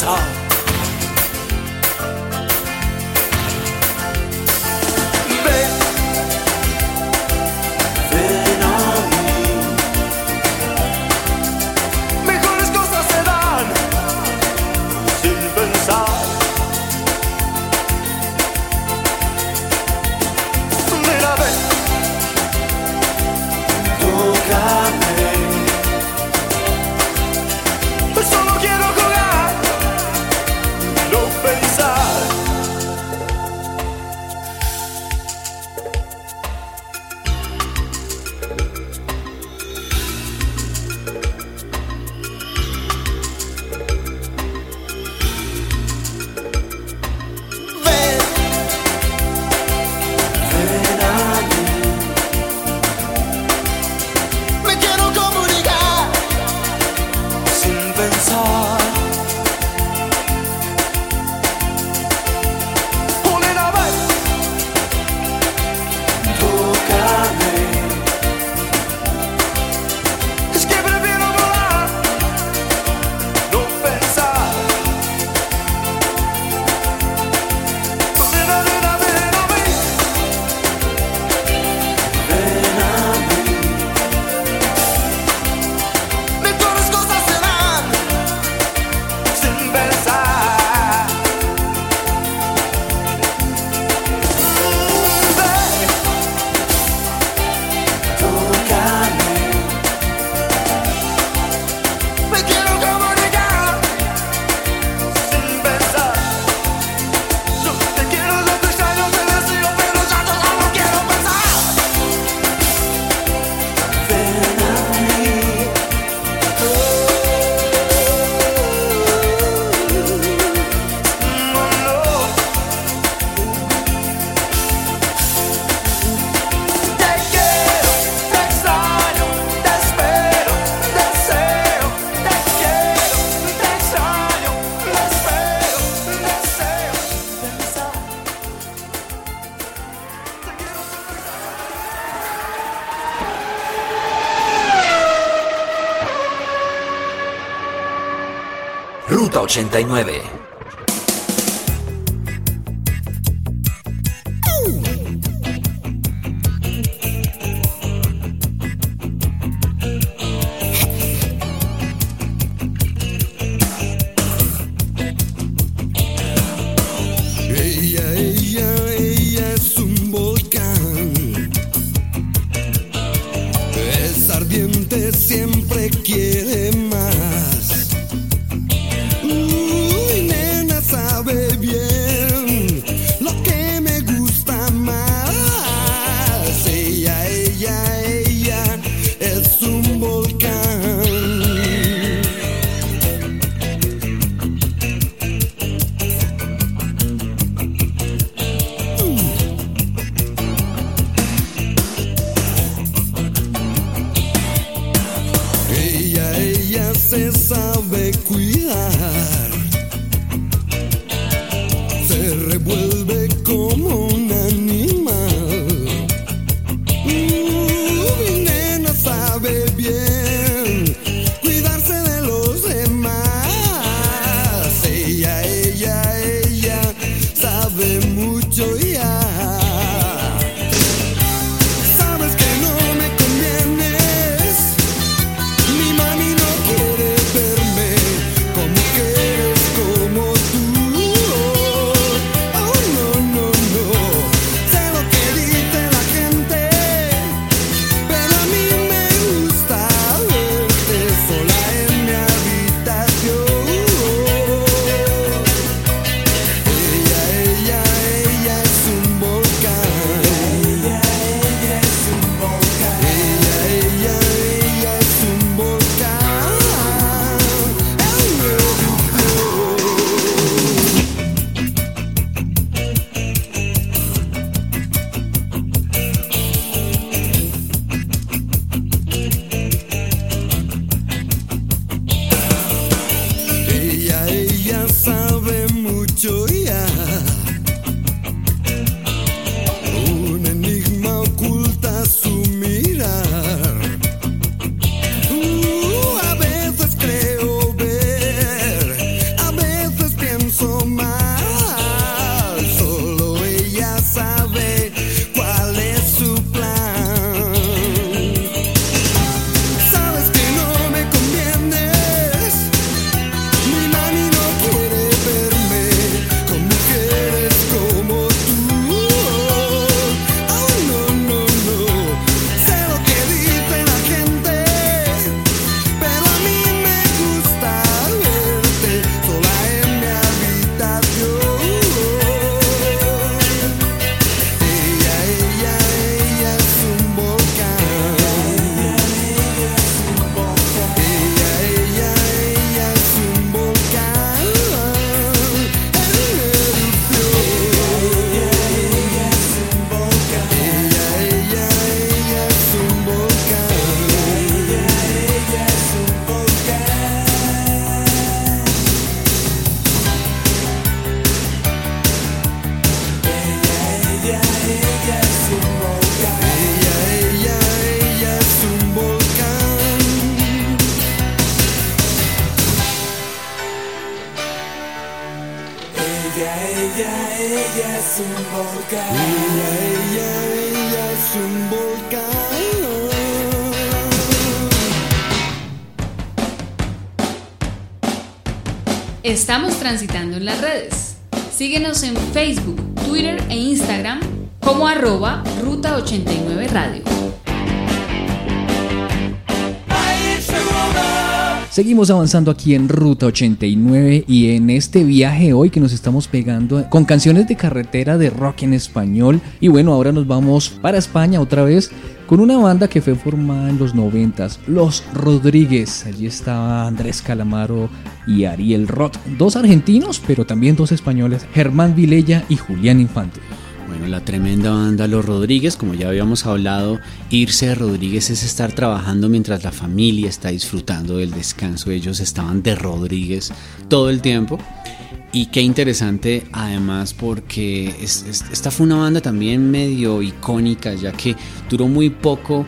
서 0.02 0.41
89. 149.52 150.21
revuelve 212.50 213.21
Estamos 389.52 389.76
transitando 389.80 390.38
en 390.38 390.46
las 390.46 390.62
redes. 390.62 391.18
Síguenos 391.54 392.04
en 392.04 392.16
Facebook, 392.16 392.80
Twitter 393.06 393.38
e 393.50 393.58
Instagram 393.58 394.22
como 394.62 394.88
arroba 394.88 395.44
Ruta 395.62 395.98
89 395.98 396.70
Radio. 396.70 397.04
Seguimos 401.70 402.10
avanzando 402.10 402.50
aquí 402.50 402.76
en 402.76 402.88
Ruta 402.88 403.26
89 403.26 404.24
y 404.26 404.56
en 404.56 404.70
este 404.70 405.04
viaje 405.04 405.52
hoy 405.52 405.70
que 405.70 405.82
nos 405.82 405.92
estamos 405.92 406.30
pegando 406.30 406.90
con 406.90 407.04
canciones 407.04 407.46
de 407.50 407.58
carretera 407.58 408.18
de 408.18 408.30
rock 408.30 408.64
en 408.64 408.74
español. 408.74 409.42
Y 409.60 409.68
bueno, 409.68 409.92
ahora 409.92 410.14
nos 410.14 410.28
vamos 410.28 410.70
para 410.70 410.98
España 410.98 411.42
otra 411.42 411.66
vez 411.66 411.92
con 412.32 412.40
una 412.40 412.56
banda 412.56 412.88
que 412.88 413.02
fue 413.02 413.14
formada 413.16 413.70
en 413.70 413.78
los 413.78 413.94
90, 413.94 414.48
Los 414.68 415.04
Rodríguez. 415.14 416.06
Allí 416.06 416.28
estaba 416.28 416.88
Andrés 416.88 417.22
Calamaro 417.22 417.90
y 418.26 418.46
Ariel 418.46 418.88
Roth, 418.88 419.18
dos 419.38 419.58
argentinos, 419.58 420.22
pero 420.26 420.46
también 420.46 420.78
dos 420.78 420.94
españoles, 420.94 421.46
Germán 421.54 421.94
Vilella 421.94 422.46
y 422.48 422.56
Julián 422.56 423.02
Infante. 423.02 423.42
Bueno, 423.90 424.08
la 424.08 424.24
tremenda 424.24 424.72
banda 424.72 425.08
Los 425.08 425.26
Rodríguez, 425.26 425.76
como 425.76 425.94
ya 425.94 426.08
habíamos 426.08 426.46
hablado, 426.46 427.02
irse 427.30 427.68
de 427.68 427.76
Rodríguez 427.76 428.30
es 428.30 428.46
estar 428.46 428.72
trabajando 428.72 429.28
mientras 429.28 429.66
la 429.66 429.74
familia 429.74 430.30
está 430.30 430.52
disfrutando 430.52 431.18
del 431.18 431.32
descanso. 431.32 431.92
Ellos 431.92 432.22
estaban 432.22 432.64
de 432.64 432.76
Rodríguez 432.76 433.52
todo 433.90 434.10
el 434.10 434.22
tiempo. 434.22 434.58
Y 435.34 435.46
qué 435.46 435.62
interesante 435.62 436.44
además 436.52 437.14
porque 437.14 437.96
esta 438.02 438.70
fue 438.70 438.86
una 438.86 438.98
banda 438.98 439.22
también 439.22 439.72
medio 439.72 440.22
icónica 440.22 440.94
ya 440.94 441.14
que 441.14 441.38
duró 441.70 441.88
muy 441.88 442.10
poco 442.10 442.66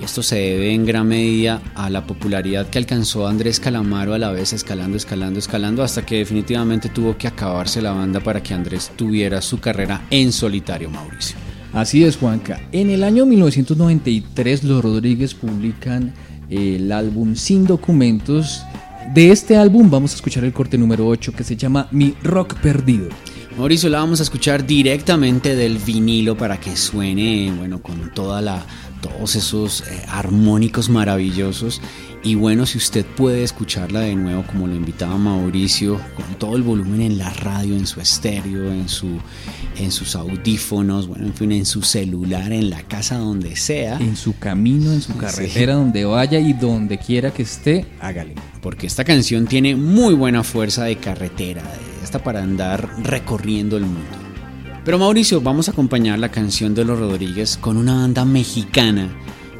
y 0.00 0.04
esto 0.04 0.20
se 0.20 0.34
debe 0.34 0.74
en 0.74 0.84
gran 0.84 1.06
medida 1.06 1.62
a 1.76 1.90
la 1.90 2.04
popularidad 2.04 2.68
que 2.68 2.78
alcanzó 2.78 3.28
Andrés 3.28 3.60
Calamaro 3.60 4.14
a 4.14 4.18
la 4.18 4.32
vez 4.32 4.52
escalando, 4.52 4.96
escalando, 4.96 5.38
escalando 5.38 5.84
hasta 5.84 6.04
que 6.04 6.18
definitivamente 6.18 6.88
tuvo 6.88 7.16
que 7.16 7.28
acabarse 7.28 7.80
la 7.80 7.92
banda 7.92 8.18
para 8.18 8.42
que 8.42 8.52
Andrés 8.52 8.90
tuviera 8.96 9.40
su 9.40 9.60
carrera 9.60 10.02
en 10.10 10.32
solitario 10.32 10.90
Mauricio. 10.90 11.36
Así 11.72 12.02
es 12.02 12.16
Juanca. 12.16 12.60
En 12.72 12.90
el 12.90 13.04
año 13.04 13.26
1993 13.26 14.64
los 14.64 14.82
Rodríguez 14.82 15.34
publican 15.34 16.12
eh, 16.50 16.76
el 16.76 16.90
álbum 16.90 17.36
Sin 17.36 17.64
Documentos 17.64 18.62
de 19.10 19.30
este 19.30 19.56
álbum 19.56 19.90
vamos 19.90 20.12
a 20.12 20.14
escuchar 20.14 20.44
el 20.44 20.54
corte 20.54 20.78
número 20.78 21.06
8 21.06 21.32
que 21.32 21.44
se 21.44 21.54
llama 21.54 21.86
Mi 21.90 22.14
Rock 22.22 22.54
Perdido. 22.60 23.08
Mauricio, 23.58 23.90
la 23.90 23.98
vamos 23.98 24.20
a 24.20 24.22
escuchar 24.22 24.66
directamente 24.66 25.54
del 25.54 25.76
vinilo 25.76 26.34
para 26.34 26.58
que 26.58 26.74
suene, 26.74 27.52
bueno, 27.58 27.82
con 27.82 28.14
toda 28.14 28.40
la, 28.40 28.64
todos 29.02 29.34
esos 29.34 29.82
eh, 29.82 30.02
armónicos 30.08 30.88
maravillosos. 30.88 31.82
Y 32.24 32.36
bueno, 32.36 32.66
si 32.66 32.78
usted 32.78 33.04
puede 33.04 33.42
escucharla 33.42 34.00
de 34.00 34.14
nuevo, 34.14 34.44
como 34.44 34.68
lo 34.68 34.76
invitaba 34.76 35.16
Mauricio, 35.18 36.00
con 36.14 36.38
todo 36.38 36.54
el 36.54 36.62
volumen 36.62 37.00
en 37.00 37.18
la 37.18 37.30
radio, 37.30 37.74
en 37.74 37.84
su 37.84 38.00
estéreo, 38.00 38.70
en, 38.70 38.88
su, 38.88 39.18
en 39.76 39.90
sus 39.90 40.14
audífonos, 40.14 41.08
bueno, 41.08 41.26
en 41.26 41.34
fin, 41.34 41.50
en 41.50 41.66
su 41.66 41.82
celular, 41.82 42.52
en 42.52 42.70
la 42.70 42.82
casa, 42.82 43.18
donde 43.18 43.56
sea. 43.56 43.96
En 43.96 44.14
su 44.14 44.38
camino, 44.38 44.92
en 44.92 45.02
su 45.02 45.16
carretera, 45.16 45.74
donde 45.74 46.04
vaya 46.04 46.38
y 46.38 46.52
donde 46.52 46.96
quiera 46.98 47.32
que 47.32 47.42
esté, 47.42 47.86
hágale. 48.00 48.36
Porque 48.60 48.86
esta 48.86 49.02
canción 49.02 49.46
tiene 49.46 49.74
muy 49.74 50.14
buena 50.14 50.44
fuerza 50.44 50.84
de 50.84 50.96
carretera, 50.96 51.62
de 51.62 52.04
esta 52.04 52.22
para 52.22 52.40
andar 52.40 52.88
recorriendo 53.02 53.76
el 53.76 53.82
mundo. 53.82 54.22
Pero 54.84 54.96
Mauricio, 54.96 55.40
vamos 55.40 55.68
a 55.68 55.72
acompañar 55.72 56.20
la 56.20 56.30
canción 56.30 56.72
de 56.72 56.84
los 56.84 57.00
Rodríguez 57.00 57.56
con 57.56 57.76
una 57.76 57.94
banda 57.96 58.24
mexicana 58.24 59.10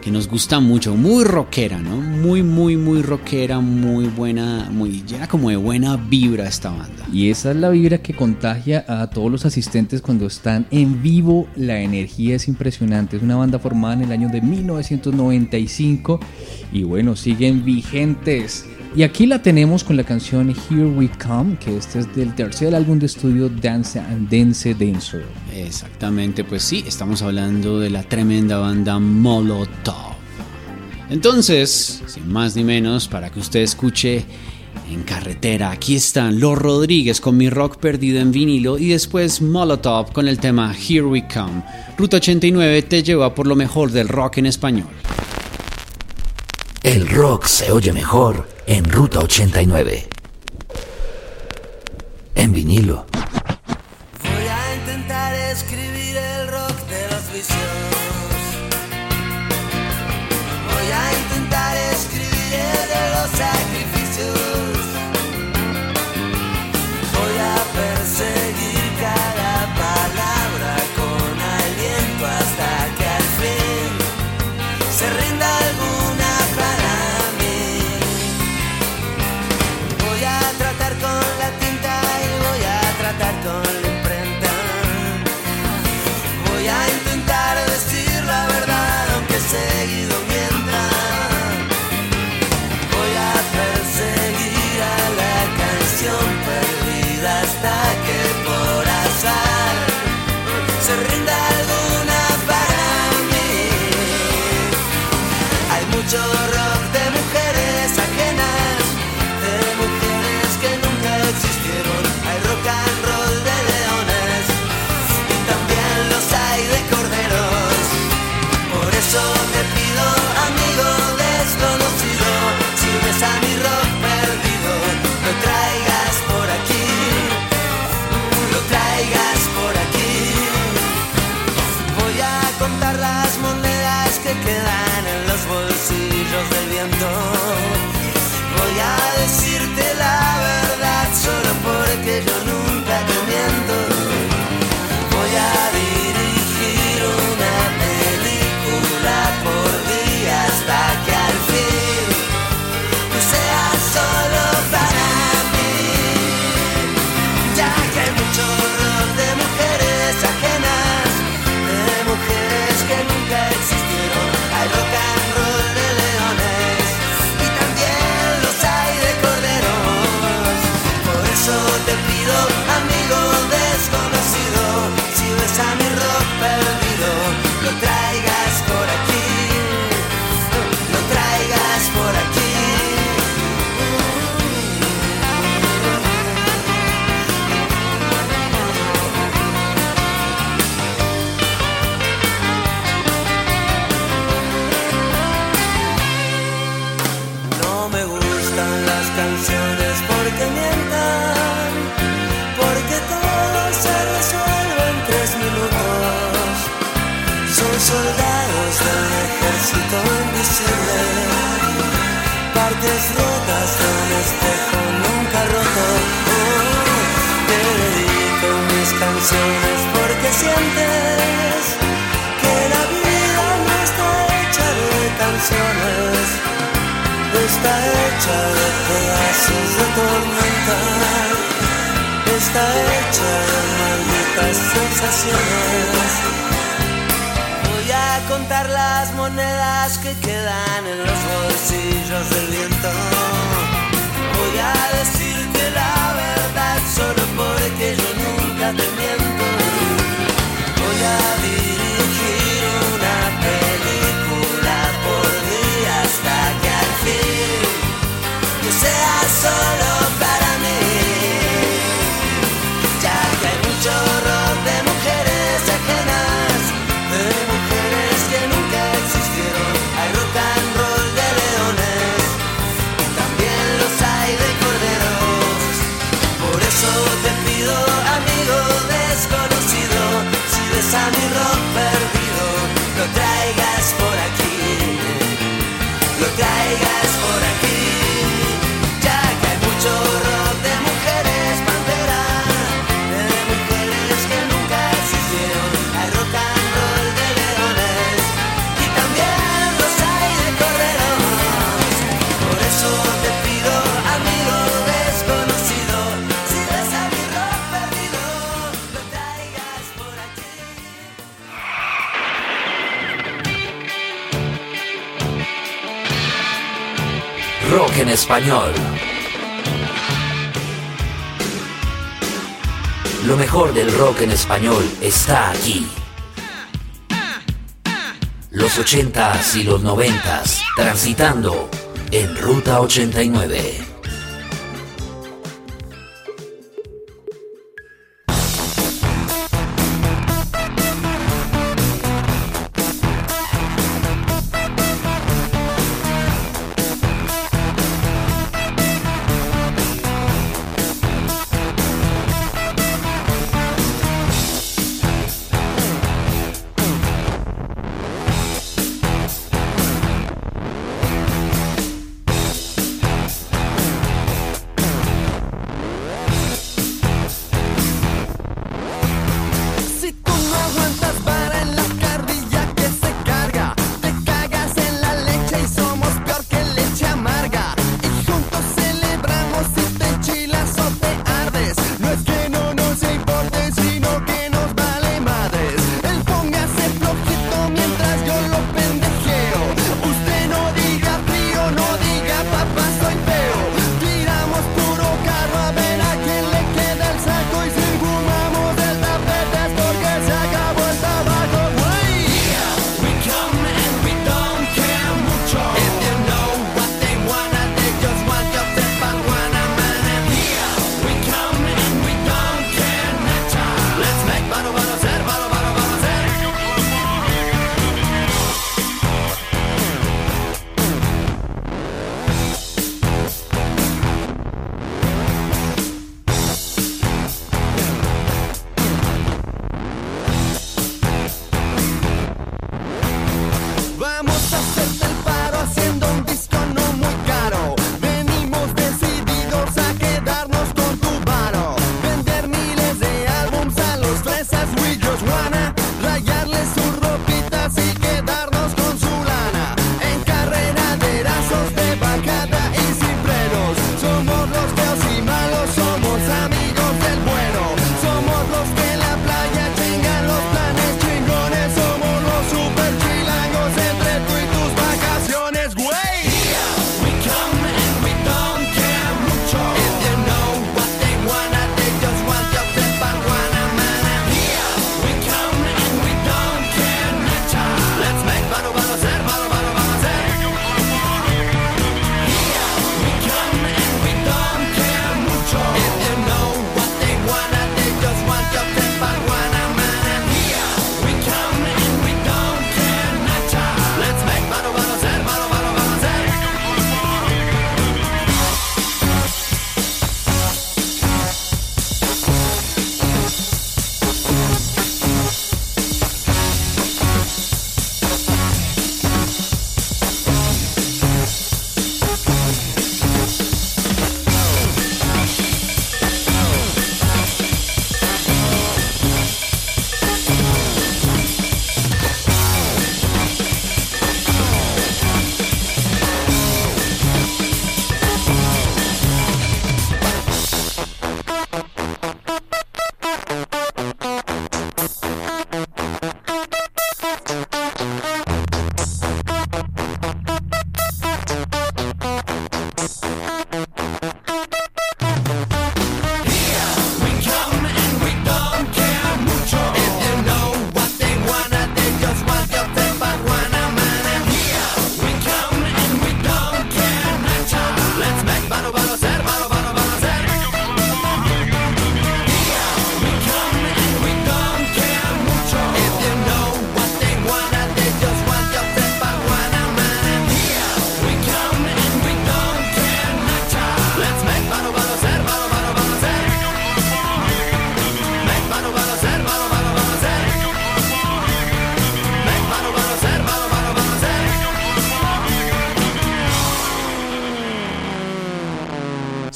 que 0.02 0.10
nos 0.10 0.28
gusta 0.28 0.58
mucho, 0.58 0.96
muy 0.96 1.22
rockera, 1.22 1.78
¿no? 1.78 1.96
Muy, 1.96 2.42
muy, 2.42 2.76
muy 2.76 3.02
rockera, 3.02 3.60
muy 3.60 4.06
buena, 4.06 4.68
muy 4.68 5.04
llena 5.06 5.28
como 5.28 5.48
de 5.48 5.56
buena 5.56 5.96
vibra 5.96 6.48
esta 6.48 6.70
banda. 6.70 7.06
Y 7.12 7.30
esa 7.30 7.52
es 7.52 7.56
la 7.56 7.70
vibra 7.70 7.98
que 7.98 8.12
contagia 8.12 8.84
a 8.88 9.08
todos 9.10 9.30
los 9.30 9.46
asistentes 9.46 10.02
cuando 10.02 10.26
están 10.26 10.66
en 10.72 11.02
vivo. 11.02 11.46
La 11.54 11.80
energía 11.80 12.34
es 12.34 12.48
impresionante. 12.48 13.16
Es 13.16 13.22
una 13.22 13.36
banda 13.36 13.60
formada 13.60 13.94
en 13.94 14.02
el 14.02 14.12
año 14.12 14.28
de 14.28 14.40
1995 14.40 16.18
y 16.72 16.82
bueno, 16.82 17.14
siguen 17.14 17.64
vigentes. 17.64 18.66
Y 18.94 19.05
aquí 19.05 19.24
la 19.24 19.40
tenemos 19.40 19.85
con 19.85 19.96
la 19.96 20.05
canción 20.05 20.50
Here 20.50 20.85
We 20.85 21.09
Come, 21.09 21.57
que 21.57 21.78
este 21.78 22.00
es 22.00 22.14
del 22.14 22.35
tercer 22.35 22.74
álbum 22.74 22.98
de 22.98 23.07
estudio 23.07 23.48
Dance 23.48 23.98
and 23.98 24.28
Dance 24.28 24.74
Denso. 24.74 25.18
Exactamente, 25.50 26.44
pues 26.44 26.62
sí, 26.62 26.85
estamos 26.87 27.22
hablando 27.22 27.81
de 27.81 27.88
la 27.88 28.02
tremenda 28.02 28.59
banda 28.59 28.98
Molotov. 28.98 30.12
Entonces, 31.09 32.02
sin 32.07 32.31
más 32.31 32.55
ni 32.55 32.64
menos, 32.64 33.09
para 33.09 33.31
que 33.31 33.40
usted 33.40 33.61
escuche 33.61 34.26
en 34.90 35.05
carretera, 35.05 35.70
aquí 35.70 35.94
están 35.94 36.38
Los 36.38 36.59
Rodríguez 36.59 37.22
con 37.22 37.38
mi 37.38 37.48
rock 37.48 37.78
perdido 37.78 38.20
en 38.20 38.31
vinilo 38.31 38.76
y 38.76 38.88
después 38.88 39.40
Molotov 39.40 40.12
con 40.12 40.28
el 40.28 40.38
tema 40.38 40.74
Here 40.74 41.05
We 41.05 41.26
Come. 41.33 41.62
Ruta 41.96 42.18
89 42.18 42.83
te 42.83 43.02
lleva 43.02 43.35
por 43.35 43.46
lo 43.46 43.57
mejor 43.57 43.90
del 43.90 44.09
rock 44.09 44.37
en 44.37 44.46
español. 44.46 44.88
El 46.83 47.09
rock 47.09 47.47
se 47.47 47.71
oye 47.71 47.92
mejor 47.92 48.49
en 48.66 48.85
Ruta 48.90 49.21
89. 49.21 50.09
En 52.35 52.53
vinilo. 52.53 53.07
grandes 212.83 213.11
notas 213.11 213.71
con 213.79 214.07
espejo 214.23 214.81
nunca 215.03 215.40
roto. 215.47 215.85
Oh, 216.33 216.99
te 217.49 217.59
dedico 217.83 218.49
mis 218.73 218.90
canciones 218.99 219.79
porque 219.95 220.29
sientes 220.33 221.62
que 222.40 222.55
la 222.75 222.83
vida 222.97 223.47
no 223.66 223.75
está 223.87 224.09
hecha 224.38 224.66
de 224.79 224.95
canciones, 225.25 226.27
está 227.47 227.75
hecha 228.03 228.38
de 228.59 228.68
pedazos 228.88 229.68
de 229.79 229.87
tormenta, 229.99 230.79
está 232.38 232.64
hecha 232.90 233.33
de 233.49 233.61
malditas 233.79 234.57
sensaciones 234.75 236.42
Voy 237.83 237.90
a 237.90 238.29
contar 238.29 238.68
las 238.68 239.12
monedas 239.14 239.99
que 239.99 240.14
quedan 240.21 240.87
en 240.87 240.99
los 240.99 241.18
bolsillos 241.33 242.31
del 242.31 242.47
viento. 242.47 242.71
en 317.98 318.09
español. 318.09 318.72
Lo 323.26 323.37
mejor 323.37 323.72
del 323.74 323.92
rock 323.96 324.22
en 324.22 324.31
español 324.31 324.85
está 325.00 325.50
aquí. 325.50 325.87
Los 328.50 328.78
80s 328.78 329.57
y 329.57 329.62
los 329.64 329.83
90s 329.83 330.61
transitando 330.76 331.68
en 332.11 332.37
Ruta 332.37 332.81
89. 332.81 333.82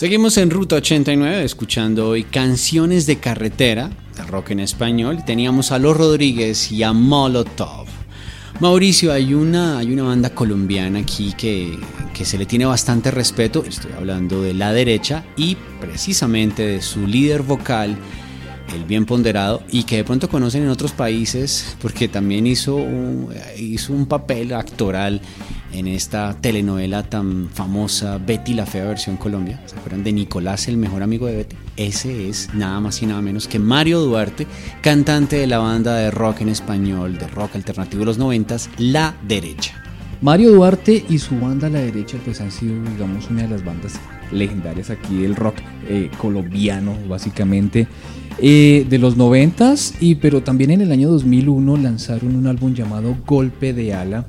Seguimos 0.07 0.38
en 0.38 0.50
Ruta 0.50 0.76
89 0.76 1.42
escuchando 1.42 2.11
hoy 2.11 2.22
canciones 2.22 3.07
de 3.07 3.18
carretera 3.18 3.90
de 4.16 4.22
rock 4.22 4.50
en 4.50 4.61
español. 4.61 5.24
Teníamos 5.26 5.72
a 5.72 5.80
Los 5.80 5.96
Rodríguez 5.96 6.70
y 6.70 6.84
a 6.84 6.92
Molotov. 6.92 7.88
Mauricio, 8.61 9.12
hay 9.12 9.34
una, 9.34 9.78
hay 9.78 9.90
una 9.90 10.04
banda 10.04 10.30
colombiana 10.30 11.00
aquí 11.00 11.34
que, 11.36 11.76
que 12.14 12.24
se 12.24 12.38
le 12.38 12.46
tiene 12.46 12.66
bastante 12.66 13.11
respeto. 13.11 13.64
Estoy 13.68 13.90
hablando 13.98 14.42
de 14.42 14.54
La 14.54 14.72
Derecha 14.72 15.24
y 15.36 15.57
precisamente 15.80 16.64
de 16.64 16.82
su 16.82 17.04
líder 17.04 17.42
vocal, 17.42 17.98
el 18.76 18.84
bien 18.84 19.07
ponderado, 19.07 19.64
y 19.72 19.82
que 19.82 19.96
de 19.96 20.04
pronto 20.04 20.28
conocen 20.28 20.62
en 20.62 20.68
otros 20.68 20.92
países 20.92 21.76
porque 21.82 22.07
también 22.07 22.46
hizo 22.46 22.78
hizo 23.59 23.92
un 23.92 24.07
papel 24.07 24.54
actoral 24.54 25.20
en 25.76 25.88
esta 25.88 26.34
telenovela 26.40 27.02
tan 27.02 27.50
famosa 27.52 28.16
Betty 28.18 28.54
la 28.54 28.64
Fea 28.64 28.86
versión 28.86 29.18
Colombia. 29.18 29.60
¿Se 29.66 29.76
acuerdan 29.76 30.04
de 30.04 30.12
Nicolás, 30.12 30.68
el 30.68 30.78
mejor 30.78 31.02
amigo 31.02 31.26
de 31.26 31.36
Betty? 31.36 31.56
Ese 31.76 32.30
es 32.30 32.48
nada 32.54 32.80
más 32.80 33.02
y 33.02 33.06
nada 33.06 33.20
menos 33.20 33.46
que 33.46 33.58
Mario 33.58 34.00
Duarte, 34.00 34.46
cantante 34.80 35.36
de 35.36 35.46
la 35.46 35.58
banda 35.58 35.94
de 35.96 36.10
rock 36.10 36.40
en 36.40 36.48
español, 36.48 37.18
de 37.18 37.26
rock 37.26 37.56
alternativo 37.56 38.00
de 38.00 38.06
los 38.06 38.16
noventas, 38.16 38.70
La 38.78 39.14
Derecha. 39.28 39.74
Mario 40.22 40.52
Duarte 40.52 41.04
y 41.10 41.18
su 41.18 41.38
banda 41.38 41.68
La 41.68 41.80
Derecha 41.80 42.16
pues 42.24 42.40
han 42.40 42.50
sido 42.50 42.74
digamos 42.92 43.28
una 43.28 43.42
de 43.42 43.48
las 43.48 43.62
bandas 43.62 44.00
legendarias 44.32 44.88
aquí 44.88 45.18
del 45.18 45.36
rock 45.36 45.56
eh, 45.88 46.10
colombiano 46.16 46.96
básicamente 47.06 47.86
eh, 48.38 48.86
de 48.88 48.98
los 48.98 49.16
noventas 49.16 49.94
y 50.00 50.14
pero 50.16 50.42
también 50.42 50.70
en 50.70 50.80
el 50.80 50.90
año 50.90 51.10
2001 51.10 51.76
lanzaron 51.76 52.34
un 52.34 52.46
álbum 52.46 52.74
llamado 52.74 53.14
Golpe 53.26 53.74
de 53.74 53.92
Ala 53.92 54.26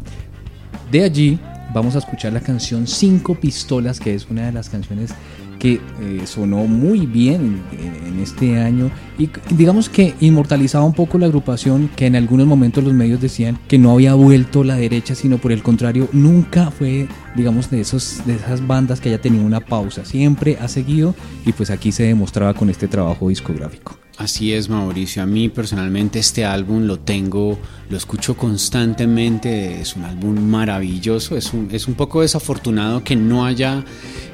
de 0.91 1.03
allí 1.03 1.39
vamos 1.73 1.95
a 1.95 1.99
escuchar 1.99 2.33
la 2.33 2.41
canción 2.41 2.87
Cinco 2.87 3.35
Pistolas, 3.35 3.99
que 3.99 4.13
es 4.13 4.27
una 4.29 4.45
de 4.45 4.51
las 4.51 4.69
canciones 4.69 5.13
que 5.59 5.81
eh, 6.01 6.21
sonó 6.25 6.65
muy 6.65 7.05
bien 7.05 7.63
en, 7.71 8.13
en 8.13 8.19
este 8.19 8.59
año 8.59 8.91
y 9.17 9.29
digamos 9.49 9.89
que 9.89 10.13
inmortalizaba 10.19 10.85
un 10.85 10.93
poco 10.93 11.17
la 11.17 11.25
agrupación 11.25 11.89
que 11.95 12.05
en 12.05 12.15
algunos 12.15 12.45
momentos 12.45 12.83
los 12.83 12.93
medios 12.93 13.19
decían 13.19 13.57
que 13.67 13.79
no 13.79 13.91
había 13.91 14.13
vuelto 14.13 14.63
la 14.63 14.75
derecha, 14.75 15.15
sino 15.15 15.39
por 15.39 15.51
el 15.51 15.63
contrario, 15.63 16.07
nunca 16.13 16.69
fue 16.69 17.07
digamos 17.35 17.69
de 17.71 17.81
esos 17.81 18.21
de 18.25 18.35
esas 18.35 18.65
bandas 18.65 19.01
que 19.01 19.09
haya 19.09 19.21
tenido 19.21 19.43
una 19.43 19.59
pausa, 19.59 20.05
siempre 20.05 20.57
ha 20.61 20.67
seguido 20.67 21.15
y 21.45 21.53
pues 21.53 21.71
aquí 21.71 21.91
se 21.91 22.03
demostraba 22.03 22.53
con 22.53 22.69
este 22.69 22.87
trabajo 22.87 23.29
discográfico. 23.29 23.96
Así 24.17 24.51
es, 24.51 24.67
Mauricio. 24.67 25.21
A 25.21 25.27
mí 25.27 25.47
personalmente 25.47 26.17
este 26.17 26.43
álbum 26.43 26.87
lo 26.87 26.97
tengo, 26.97 27.59
lo 27.87 27.97
escucho 27.97 28.35
constantemente. 28.35 29.79
Es 29.79 29.95
un 29.95 30.05
álbum 30.05 30.39
maravilloso. 30.39 31.37
Es 31.37 31.53
un, 31.53 31.69
es 31.71 31.87
un 31.87 31.93
poco 31.93 32.21
desafortunado 32.21 33.03
que 33.03 33.15
no 33.15 33.45
haya 33.45 33.83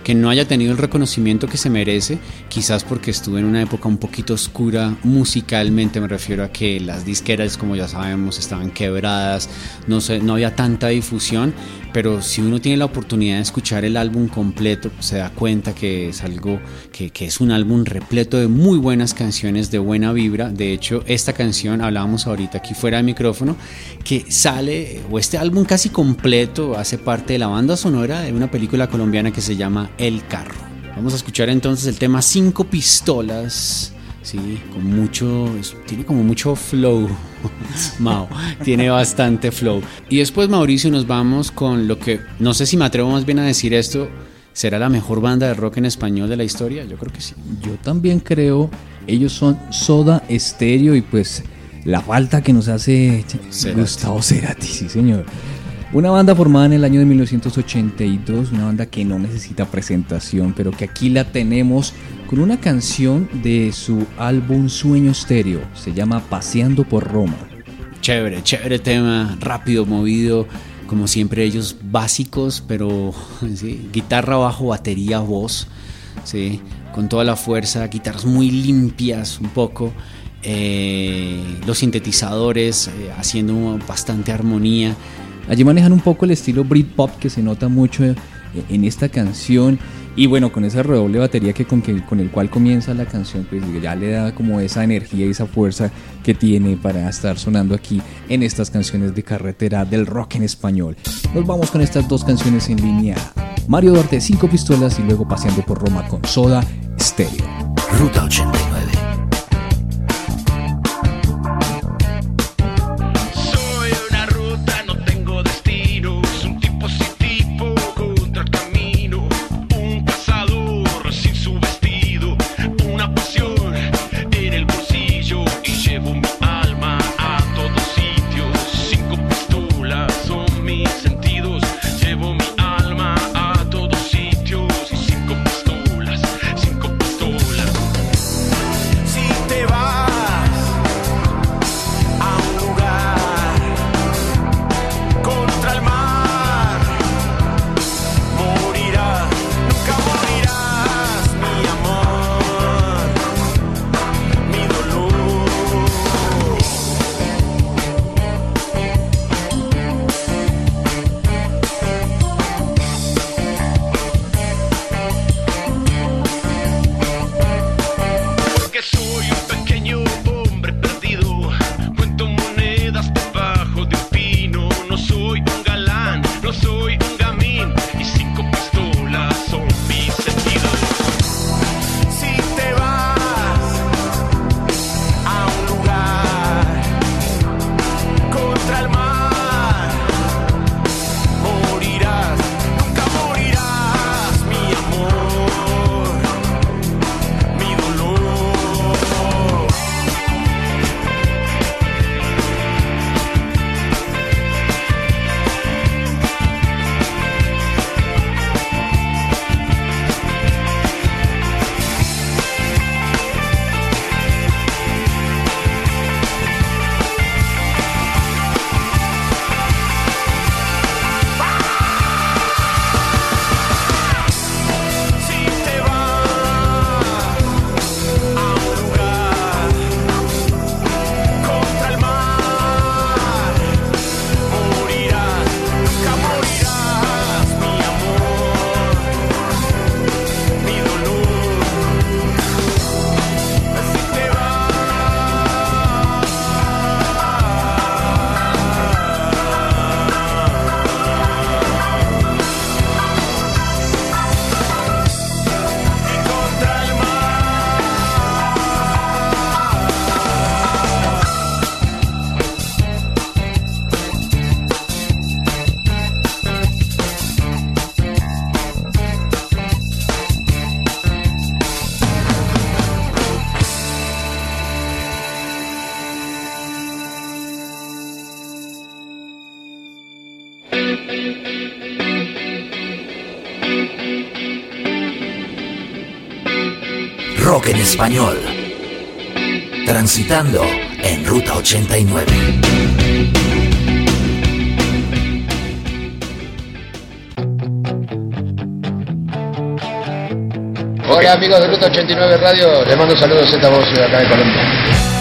que 0.03 0.13
no 0.13 0.29
haya 0.29 0.47
tenido 0.47 0.71
el 0.71 0.77
reconocimiento 0.77 1.47
que 1.47 1.57
se 1.57 1.69
merece, 1.69 2.19
quizás 2.49 2.83
porque 2.83 3.11
estuve 3.11 3.39
en 3.39 3.45
una 3.45 3.61
época 3.61 3.87
un 3.87 3.97
poquito 3.97 4.33
oscura 4.33 4.95
musicalmente, 5.03 6.01
me 6.01 6.07
refiero 6.07 6.43
a 6.43 6.51
que 6.51 6.79
las 6.79 7.05
disqueras, 7.05 7.57
como 7.57 7.75
ya 7.75 7.87
sabemos, 7.87 8.37
estaban 8.37 8.71
quebradas, 8.71 9.49
no, 9.87 10.01
sé, 10.01 10.19
no 10.19 10.33
había 10.33 10.55
tanta 10.55 10.89
difusión, 10.89 11.53
pero 11.93 12.21
si 12.21 12.41
uno 12.41 12.59
tiene 12.59 12.77
la 12.77 12.85
oportunidad 12.85 13.35
de 13.35 13.43
escuchar 13.43 13.85
el 13.85 13.95
álbum 13.95 14.27
completo, 14.27 14.91
se 14.99 15.17
da 15.17 15.29
cuenta 15.29 15.75
que 15.75 16.09
es 16.09 16.23
algo, 16.23 16.59
que, 16.91 17.11
que 17.11 17.25
es 17.25 17.39
un 17.39 17.51
álbum 17.51 17.85
repleto 17.85 18.37
de 18.37 18.47
muy 18.47 18.79
buenas 18.79 19.13
canciones, 19.13 19.69
de 19.71 19.77
buena 19.77 20.11
vibra. 20.11 20.49
De 20.49 20.73
hecho, 20.73 21.03
esta 21.07 21.33
canción, 21.33 21.81
hablábamos 21.81 22.25
ahorita 22.25 22.57
aquí 22.57 22.73
fuera 22.73 22.97
de 22.97 23.03
micrófono, 23.03 23.55
que 24.03 24.25
sale, 24.29 25.01
o 25.11 25.19
este 25.19 25.37
álbum 25.37 25.63
casi 25.63 25.89
completo, 25.89 26.77
hace 26.77 26.97
parte 26.97 27.33
de 27.33 27.39
la 27.39 27.47
banda 27.47 27.77
sonora 27.77 28.21
de 28.21 28.33
una 28.33 28.49
película 28.49 28.87
colombiana 28.87 29.31
que 29.31 29.41
se 29.41 29.55
llama 29.55 29.91
El 29.97 30.25
Carro. 30.27 30.55
Vamos 30.95 31.13
a 31.13 31.17
escuchar 31.17 31.49
entonces 31.49 31.87
el 31.87 31.97
tema 31.97 32.21
Cinco 32.21 32.65
Pistolas. 32.65 33.93
Sí, 34.33 34.59
con 34.73 34.83
mucho. 34.83 35.47
Tiene 35.85 36.05
como 36.05 36.23
mucho 36.23 36.55
flow. 36.55 37.07
Mao, 37.99 38.27
tiene 38.63 38.89
bastante 38.89 39.51
flow. 39.51 39.79
Y 40.09 40.17
después, 40.17 40.49
Mauricio, 40.49 40.89
nos 40.89 41.05
vamos 41.05 41.51
con 41.51 41.87
lo 41.87 41.99
que. 41.99 42.19
No 42.39 42.55
sé 42.55 42.65
si 42.65 42.75
me 42.75 42.85
atrevo 42.85 43.11
más 43.11 43.27
bien 43.27 43.37
a 43.37 43.45
decir 43.45 43.75
esto. 43.75 44.09
¿Será 44.51 44.79
la 44.79 44.89
mejor 44.89 45.21
banda 45.21 45.47
de 45.47 45.53
rock 45.53 45.77
en 45.77 45.85
español 45.85 46.29
de 46.29 46.37
la 46.37 46.43
historia? 46.43 46.83
Yo 46.83 46.97
creo 46.97 47.13
que 47.13 47.21
sí. 47.21 47.35
Yo 47.61 47.73
también 47.83 48.19
creo. 48.19 48.71
Ellos 49.05 49.33
son 49.33 49.59
Soda 49.69 50.23
Stereo 50.31 50.95
y 50.95 51.01
pues 51.01 51.43
la 51.85 52.01
falta 52.01 52.41
que 52.41 52.53
nos 52.53 52.69
hace 52.69 53.23
Cerati. 53.51 53.81
Gustavo 53.81 54.19
Cerati, 54.23 54.65
sí 54.65 54.89
señor. 54.89 55.25
Una 55.93 56.09
banda 56.09 56.33
formada 56.33 56.65
en 56.65 56.73
el 56.73 56.85
año 56.85 56.99
de 56.99 57.05
1982, 57.05 58.51
una 58.51 58.65
banda 58.65 58.87
que 58.87 59.05
no 59.05 59.19
necesita 59.19 59.65
presentación, 59.65 60.51
pero 60.57 60.71
que 60.71 60.85
aquí 60.85 61.09
la 61.09 61.23
tenemos 61.25 61.93
con 62.27 62.39
una 62.39 62.59
canción 62.59 63.29
de 63.43 63.71
su 63.73 64.07
álbum 64.17 64.69
Sueño 64.69 65.13
Stereo, 65.13 65.61
se 65.75 65.93
llama 65.93 66.19
Paseando 66.31 66.83
por 66.83 67.03
Roma. 67.03 67.37
Chévere, 68.01 68.41
chévere 68.41 68.79
tema, 68.79 69.37
rápido, 69.39 69.85
movido, 69.85 70.47
como 70.87 71.05
siempre 71.07 71.43
ellos 71.43 71.75
básicos, 71.83 72.63
pero 72.67 73.13
guitarra, 73.93 74.37
bajo, 74.37 74.69
batería, 74.69 75.19
voz, 75.19 75.67
sí, 76.23 76.59
con 76.91 77.07
toda 77.07 77.23
la 77.23 77.35
fuerza, 77.35 77.85
guitarras 77.85 78.25
muy 78.25 78.49
limpias 78.49 79.39
un 79.39 79.49
poco, 79.49 79.93
eh, 80.41 81.39
los 81.67 81.77
sintetizadores 81.77 82.87
eh, 82.87 83.11
haciendo 83.15 83.79
bastante 83.87 84.31
armonía. 84.31 84.95
Allí 85.49 85.63
manejan 85.63 85.93
un 85.93 85.99
poco 85.99 86.25
el 86.25 86.31
estilo 86.31 86.63
Britpop 86.63 87.11
que 87.19 87.29
se 87.29 87.41
nota 87.41 87.67
mucho 87.67 88.03
eh, 88.03 88.15
en 88.69 88.83
esta 88.85 89.09
canción. 89.09 89.79
Y 90.15 90.27
bueno, 90.27 90.51
con 90.51 90.63
ese 90.63 90.83
redoble 90.83 91.17
batería 91.17 91.53
que 91.53 91.65
con, 91.65 91.81
que 91.81 92.05
con 92.05 92.19
el 92.19 92.29
cual 92.29 92.49
comienza 92.49 92.93
la 92.93 93.05
canción, 93.05 93.47
pues 93.49 93.63
ya 93.81 93.95
le 93.95 94.11
da 94.11 94.35
como 94.35 94.59
esa 94.59 94.83
energía 94.83 95.25
y 95.25 95.31
esa 95.31 95.47
fuerza 95.47 95.91
que 96.23 96.35
tiene 96.35 96.77
para 96.77 97.09
estar 97.09 97.39
sonando 97.39 97.73
aquí 97.73 97.99
en 98.29 98.43
estas 98.43 98.69
canciones 98.69 99.15
de 99.15 99.23
carretera 99.23 99.85
del 99.85 100.05
rock 100.05 100.35
en 100.35 100.43
español. 100.43 100.95
Nos 101.33 101.47
vamos 101.47 101.71
con 101.71 101.81
estas 101.81 102.07
dos 102.07 102.23
canciones 102.23 102.69
en 102.69 102.77
línea. 102.77 103.15
Mario 103.67 103.93
Duarte, 103.93 104.21
Cinco 104.21 104.47
Pistolas 104.47 104.99
y 104.99 105.03
luego 105.03 105.27
Paseando 105.27 105.63
por 105.65 105.79
Roma 105.79 106.07
con 106.07 106.23
Soda 106.25 106.63
Stereo. 106.99 107.73
Ruta 107.97 108.25
89. 108.25 108.92
En 287.65 287.77
español. 287.77 288.37
Transitando 289.85 290.61
en 291.01 291.25
Ruta 291.25 291.55
89. 291.55 292.25
Hola 301.09 301.33
amigos 301.33 301.59
de 301.59 301.67
Ruta 301.67 301.85
89 301.87 302.37
Radio, 302.37 302.85
les 302.85 302.97
mando 302.97 303.15
saludos 303.15 303.51
a 303.51 303.55
esta 303.55 303.69
voz 303.69 303.93
de 303.93 304.03
acá 304.03 304.19
de 304.19 304.29
Colombia. 304.29 305.12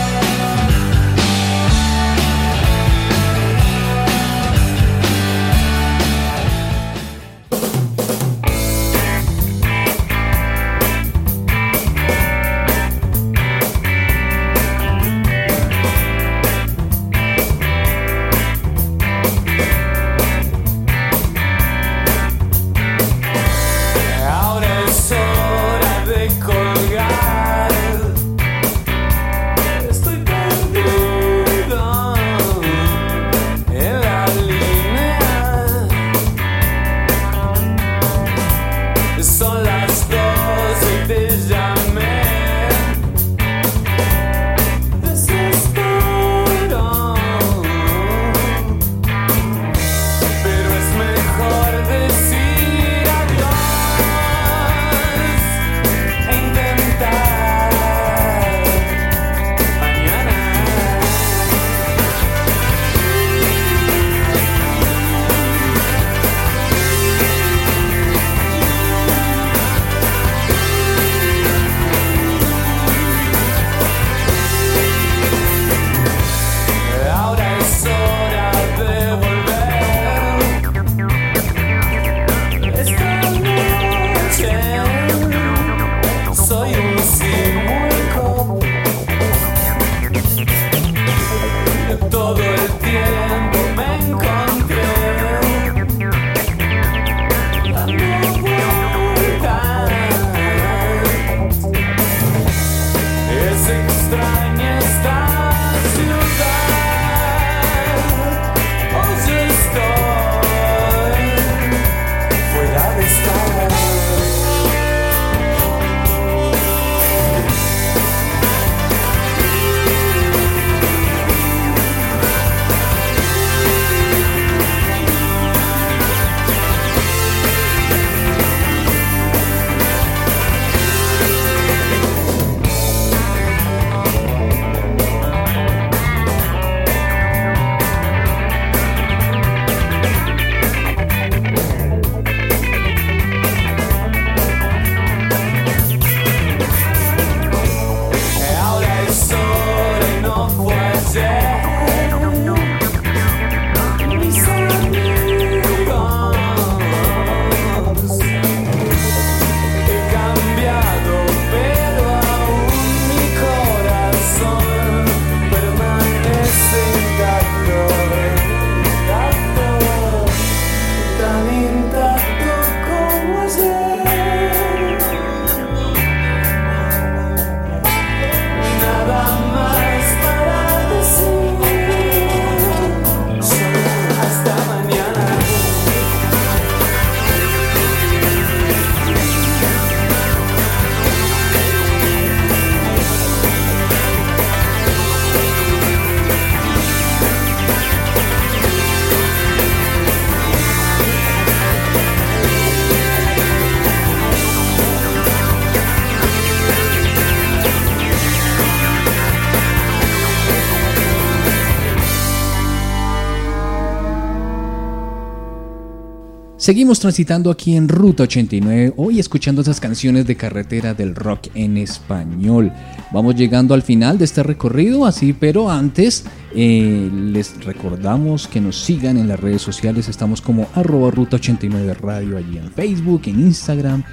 Seguimos 216.63 217.01
transitando 217.01 217.51
aquí 217.51 217.75
en 217.75 217.89
Ruta 217.89 218.23
89, 218.23 218.95
hoy 218.97 219.19
escuchando 219.19 219.63
esas 219.63 219.81
canciones 219.81 220.29
de 220.29 220.37
carretera 220.37 220.95
del 220.95 221.17
rock 221.17 221.49
en 221.57 221.77
español. 221.77 222.73
Vamos 223.13 223.35
llegando 223.35 223.75
al 223.75 223.83
final 223.83 224.17
de 224.17 224.27
este 224.27 224.45
recorrido, 224.45 225.05
así, 225.05 225.33
pero 225.33 225.69
antes 225.69 226.25
eh, 226.55 227.11
les 227.13 227.65
recordamos 227.65 228.47
que 228.47 228.61
nos 228.61 228.81
sigan 228.81 229.17
en 229.17 229.27
las 229.27 229.41
redes 229.41 229.61
sociales, 229.61 230.09
estamos 230.09 230.41
como 230.41 230.69
arroba 230.77 231.11
Ruta 231.11 231.35
89 231.35 231.95
Radio 231.95 232.37
allí 232.37 232.59
en 232.59 232.71
Facebook, 232.71 233.23
en 233.25 233.41
Instagram, 233.41 234.05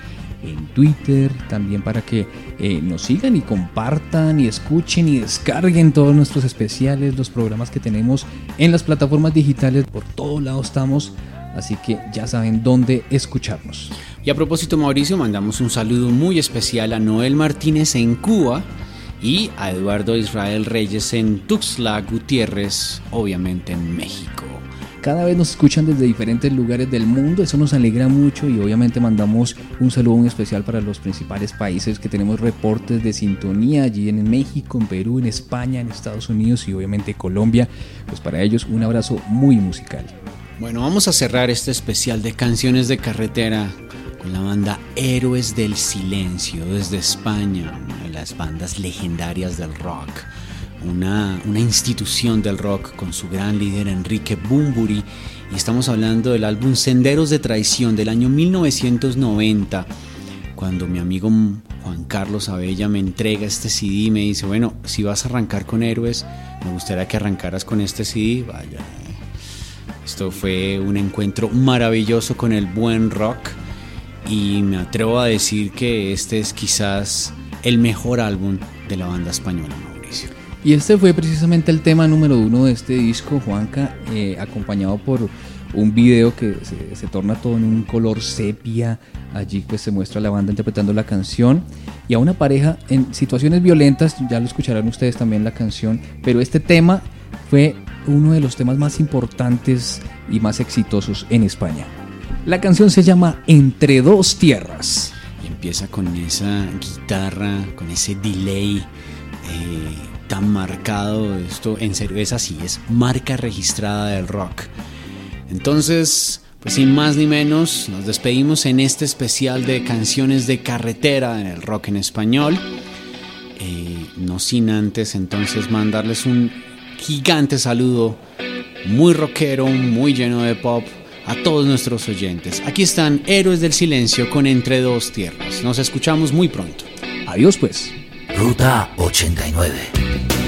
en 0.42 0.66
Twitter, 0.74 1.32
también 1.50 1.84
para 1.84 2.02
que 2.02 2.26
eh, 2.58 2.82
nos 2.82 3.04
sigan 3.04 3.36
y 3.36 3.42
compartan 3.42 4.40
y 4.40 4.48
escuchen 4.48 5.08
y 5.08 5.20
descarguen 5.20 5.92
todos 5.92 6.16
nuestros 6.16 6.44
especiales, 6.46 7.16
los 7.16 7.30
programas 7.30 7.70
que 7.70 7.80
tenemos 7.80 8.26
en 8.58 8.72
las 8.72 8.82
plataformas 8.82 9.36
digitales, 9.36 9.86
por 9.86 10.04
todos 10.04 10.42
lados 10.42 10.66
estamos, 10.66 11.14
así 11.60 11.76
que 11.76 12.00
ya 12.12 12.28
saben 12.28 12.64
dónde 12.64 13.04
escucharnos. 13.10 13.92
Y 14.24 14.30
a 14.30 14.36
propósito, 14.36 14.78
Mauricio, 14.78 15.16
mandamos 15.18 15.62
un 15.62 15.70
saludo 15.70 16.10
muy 16.10 16.40
especial 16.40 16.94
a 16.94 17.00
Noel 17.00 17.36
Martínez 17.36 17.96
en 17.96 18.16
Cuba 18.16 18.64
y 19.22 19.52
a 19.58 19.72
Eduardo 19.72 20.16
Israel 20.16 20.66
Reyes 20.66 21.14
en 21.14 21.40
Tuxtla 21.40 22.02
Gutiérrez, 22.02 23.02
obviamente 23.12 23.74
en 23.74 23.96
México. 23.96 24.44
Cada 25.02 25.24
vez 25.24 25.38
nos 25.38 25.52
escuchan 25.52 25.86
desde 25.86 26.06
diferentes 26.06 26.52
lugares 26.52 26.92
del 26.92 27.06
mundo, 27.06 27.42
eso 27.42 27.56
nos 27.56 27.74
alegra 27.74 28.10
mucho 28.10 28.50
y 28.50 28.60
obviamente 28.60 29.00
mandamos 29.00 29.56
un 29.80 29.92
saludo 29.92 30.18
muy 30.18 30.28
especial 30.28 30.64
para 30.64 30.82
los 30.82 31.00
principales 31.00 31.54
países 31.54 32.00
que 32.00 32.10
tenemos 32.10 32.42
reportes 32.42 33.02
de 33.02 33.14
sintonía 33.14 33.84
allí 33.84 34.10
en 34.10 34.30
México, 34.30 34.78
en 34.78 34.88
Perú, 34.88 35.20
en 35.20 35.28
España, 35.28 35.80
en 35.80 35.90
Estados 35.90 36.28
Unidos 36.28 36.68
y 36.68 36.74
obviamente 36.74 37.14
Colombia. 37.14 37.70
Pues 38.08 38.20
para 38.20 38.42
ellos 38.42 38.66
un 38.70 38.84
abrazo 38.84 39.22
muy 39.30 39.56
musical. 39.56 40.06
Bueno, 40.60 40.82
vamos 40.82 41.08
a 41.08 41.14
cerrar 41.14 41.50
este 41.50 41.72
especial 41.72 42.22
de 42.22 42.34
canciones 42.34 42.90
de 42.90 42.98
carretera 42.98 43.72
con 44.22 44.34
la 44.34 44.42
banda 44.42 44.78
Héroes 44.98 45.56
del 45.56 45.78
Silencio 45.78 46.66
desde 46.66 46.98
España, 46.98 47.80
una 47.86 47.96
de 48.04 48.10
las 48.10 48.36
bandas 48.36 48.78
legendarias 48.78 49.56
del 49.56 49.74
rock. 49.74 50.10
Una, 50.84 51.42
una 51.46 51.62
institución 51.62 52.42
del 52.42 52.58
rock 52.58 52.94
con 52.98 53.14
su 53.14 53.30
gran 53.30 53.58
líder 53.58 53.88
Enrique 53.88 54.36
Bumburi. 54.36 55.02
Y 55.50 55.56
estamos 55.56 55.88
hablando 55.88 56.32
del 56.32 56.44
álbum 56.44 56.76
Senderos 56.76 57.30
de 57.30 57.40
Traición 57.40 57.96
del 57.96 58.10
año 58.10 58.28
1990 58.28 59.86
cuando 60.56 60.88
mi 60.88 61.00
amigo 61.00 61.32
Juan 61.84 62.04
Carlos 62.04 62.50
Abella 62.50 62.90
me 62.90 63.00
entrega 63.00 63.46
este 63.46 63.70
CD 63.70 63.94
y 63.94 64.12
me 64.12 64.20
dice, 64.20 64.46
bueno, 64.46 64.74
si 64.84 65.04
vas 65.04 65.24
a 65.24 65.30
arrancar 65.30 65.66
con 65.66 65.84
Héroes, 65.84 66.26
me 66.66 66.74
gustaría 66.74 67.08
que 67.08 67.16
arrancaras 67.16 67.64
con 67.64 67.80
este 67.80 68.04
CD. 68.04 68.44
Vaya, 68.44 68.80
esto 70.06 70.32
fue 70.32 70.80
un 70.80 70.98
encuentro 70.98 71.50
maravilloso 71.50 72.36
con 72.36 72.52
el 72.52 72.66
buen 72.66 73.12
rock 73.12 73.38
y 74.30 74.62
me 74.62 74.78
atrevo 74.78 75.20
a 75.20 75.26
decir 75.26 75.72
que 75.72 76.14
este 76.14 76.40
es 76.40 76.54
quizás 76.54 77.34
el 77.64 77.78
mejor 77.78 78.20
álbum 78.20 78.58
de 78.88 78.98
la 78.98 79.08
banda 79.08 79.32
española, 79.32 79.76
Mauricio. 79.84 80.30
Y 80.64 80.74
este 80.74 80.98
fue 80.98 81.14
precisamente 81.14 81.72
el 81.72 81.82
tema 81.82 82.08
número 82.08 82.38
uno 82.38 82.66
de 82.66 82.74
este 82.74 82.94
disco, 82.94 83.40
Juanca, 83.40 83.96
eh, 84.12 84.38
acompañado 84.40 84.98
por 84.98 85.30
un 85.74 85.94
video 85.94 86.36
que 86.36 86.56
se, 86.64 86.96
se, 86.96 87.08
torna 87.08 87.36
todo 87.36 87.58
en 87.58 87.64
un 87.64 87.84
color 87.84 88.22
sepia. 88.22 89.00
Allí 89.34 89.64
pues 89.68 89.82
se 89.82 89.92
muestra 89.92 90.20
a 90.20 90.24
la 90.24 90.30
banda 90.30 90.52
interpretando 90.52 90.92
la 90.94 91.06
canción 91.06 91.64
y 92.08 92.16
a 92.16 92.20
una 92.20 92.34
pareja 92.34 92.78
en 92.90 93.14
situaciones 93.14 93.62
violentas, 93.62 94.16
ya 94.30 94.40
lo 94.40 94.48
escucharán 94.48 94.88
ustedes 94.88 95.16
también 95.16 95.44
la 95.44 95.52
canción, 95.52 96.02
pero 96.24 96.42
este 96.42 96.60
tema 96.60 97.02
fue 97.50 97.76
uno 98.08 98.32
de 98.32 98.40
los 98.40 98.56
temas 98.56 98.78
más 98.78 99.00
importantes 99.00 100.02
y 100.30 100.40
más 100.40 100.60
exitosos 100.60 101.26
en 101.30 101.44
España. 101.44 101.86
La 102.46 102.62
canción 102.62 102.90
se 102.90 103.04
llama 103.04 103.44
Entre 103.48 104.02
dos 104.02 104.38
tierras. 104.38 105.14
Y 105.44 105.48
empieza 105.48 105.88
con 105.88 106.16
esa 106.16 106.66
guitarra, 106.80 107.66
con 107.76 107.90
ese 107.90 108.16
delay 108.16 108.78
eh, 108.78 109.96
tan 110.28 110.50
marcado. 110.50 111.38
Esto 111.38 111.78
en 111.80 111.96
serio 111.96 112.18
es 112.18 112.34
así, 112.34 112.58
es 112.64 112.80
marca 112.90 113.38
registrada 113.38 114.08
del 114.08 114.28
rock. 114.28 114.64
Entonces, 115.52 116.42
pues 116.60 116.76
sin 116.76 116.94
más 116.94 117.16
ni 117.16 117.26
menos, 117.26 117.90
nos 117.90 118.06
despedimos 118.06 118.66
en 118.66 118.80
este 118.80 119.06
especial 119.06 119.66
de 119.66 119.84
canciones 119.84 120.48
de 120.48 120.62
carretera 120.62 121.40
en 121.42 121.48
el 121.48 121.62
rock 121.62 121.90
en 121.90 121.98
español. 121.98 122.58
Eh, 123.60 124.06
no 124.18 124.40
sin 124.40 124.70
antes 124.70 125.16
entonces 125.16 125.70
mandarles 125.70 126.26
un 126.26 126.52
gigante 127.00 127.58
saludo, 127.58 128.18
muy 128.86 129.14
rockero, 129.14 129.68
muy 129.68 130.14
lleno 130.14 130.44
de 130.44 130.56
pop, 130.56 130.84
a 131.26 131.36
todos 131.44 131.66
nuestros 131.66 132.08
oyentes. 132.10 132.62
Aquí 132.66 132.84
están 132.84 133.22
Héroes 133.26 133.62
del 133.62 133.74
Silencio 133.74 134.30
con 134.30 134.48
Entre 134.48 134.82
Dos 134.82 135.12
Tierras. 135.12 135.64
Nos 135.64 135.80
escuchamos 135.80 136.32
muy 136.32 136.48
pronto. 136.48 136.86
Adiós 137.28 137.58
pues. 137.58 137.92
Ruta 138.36 138.92
89. 138.98 140.39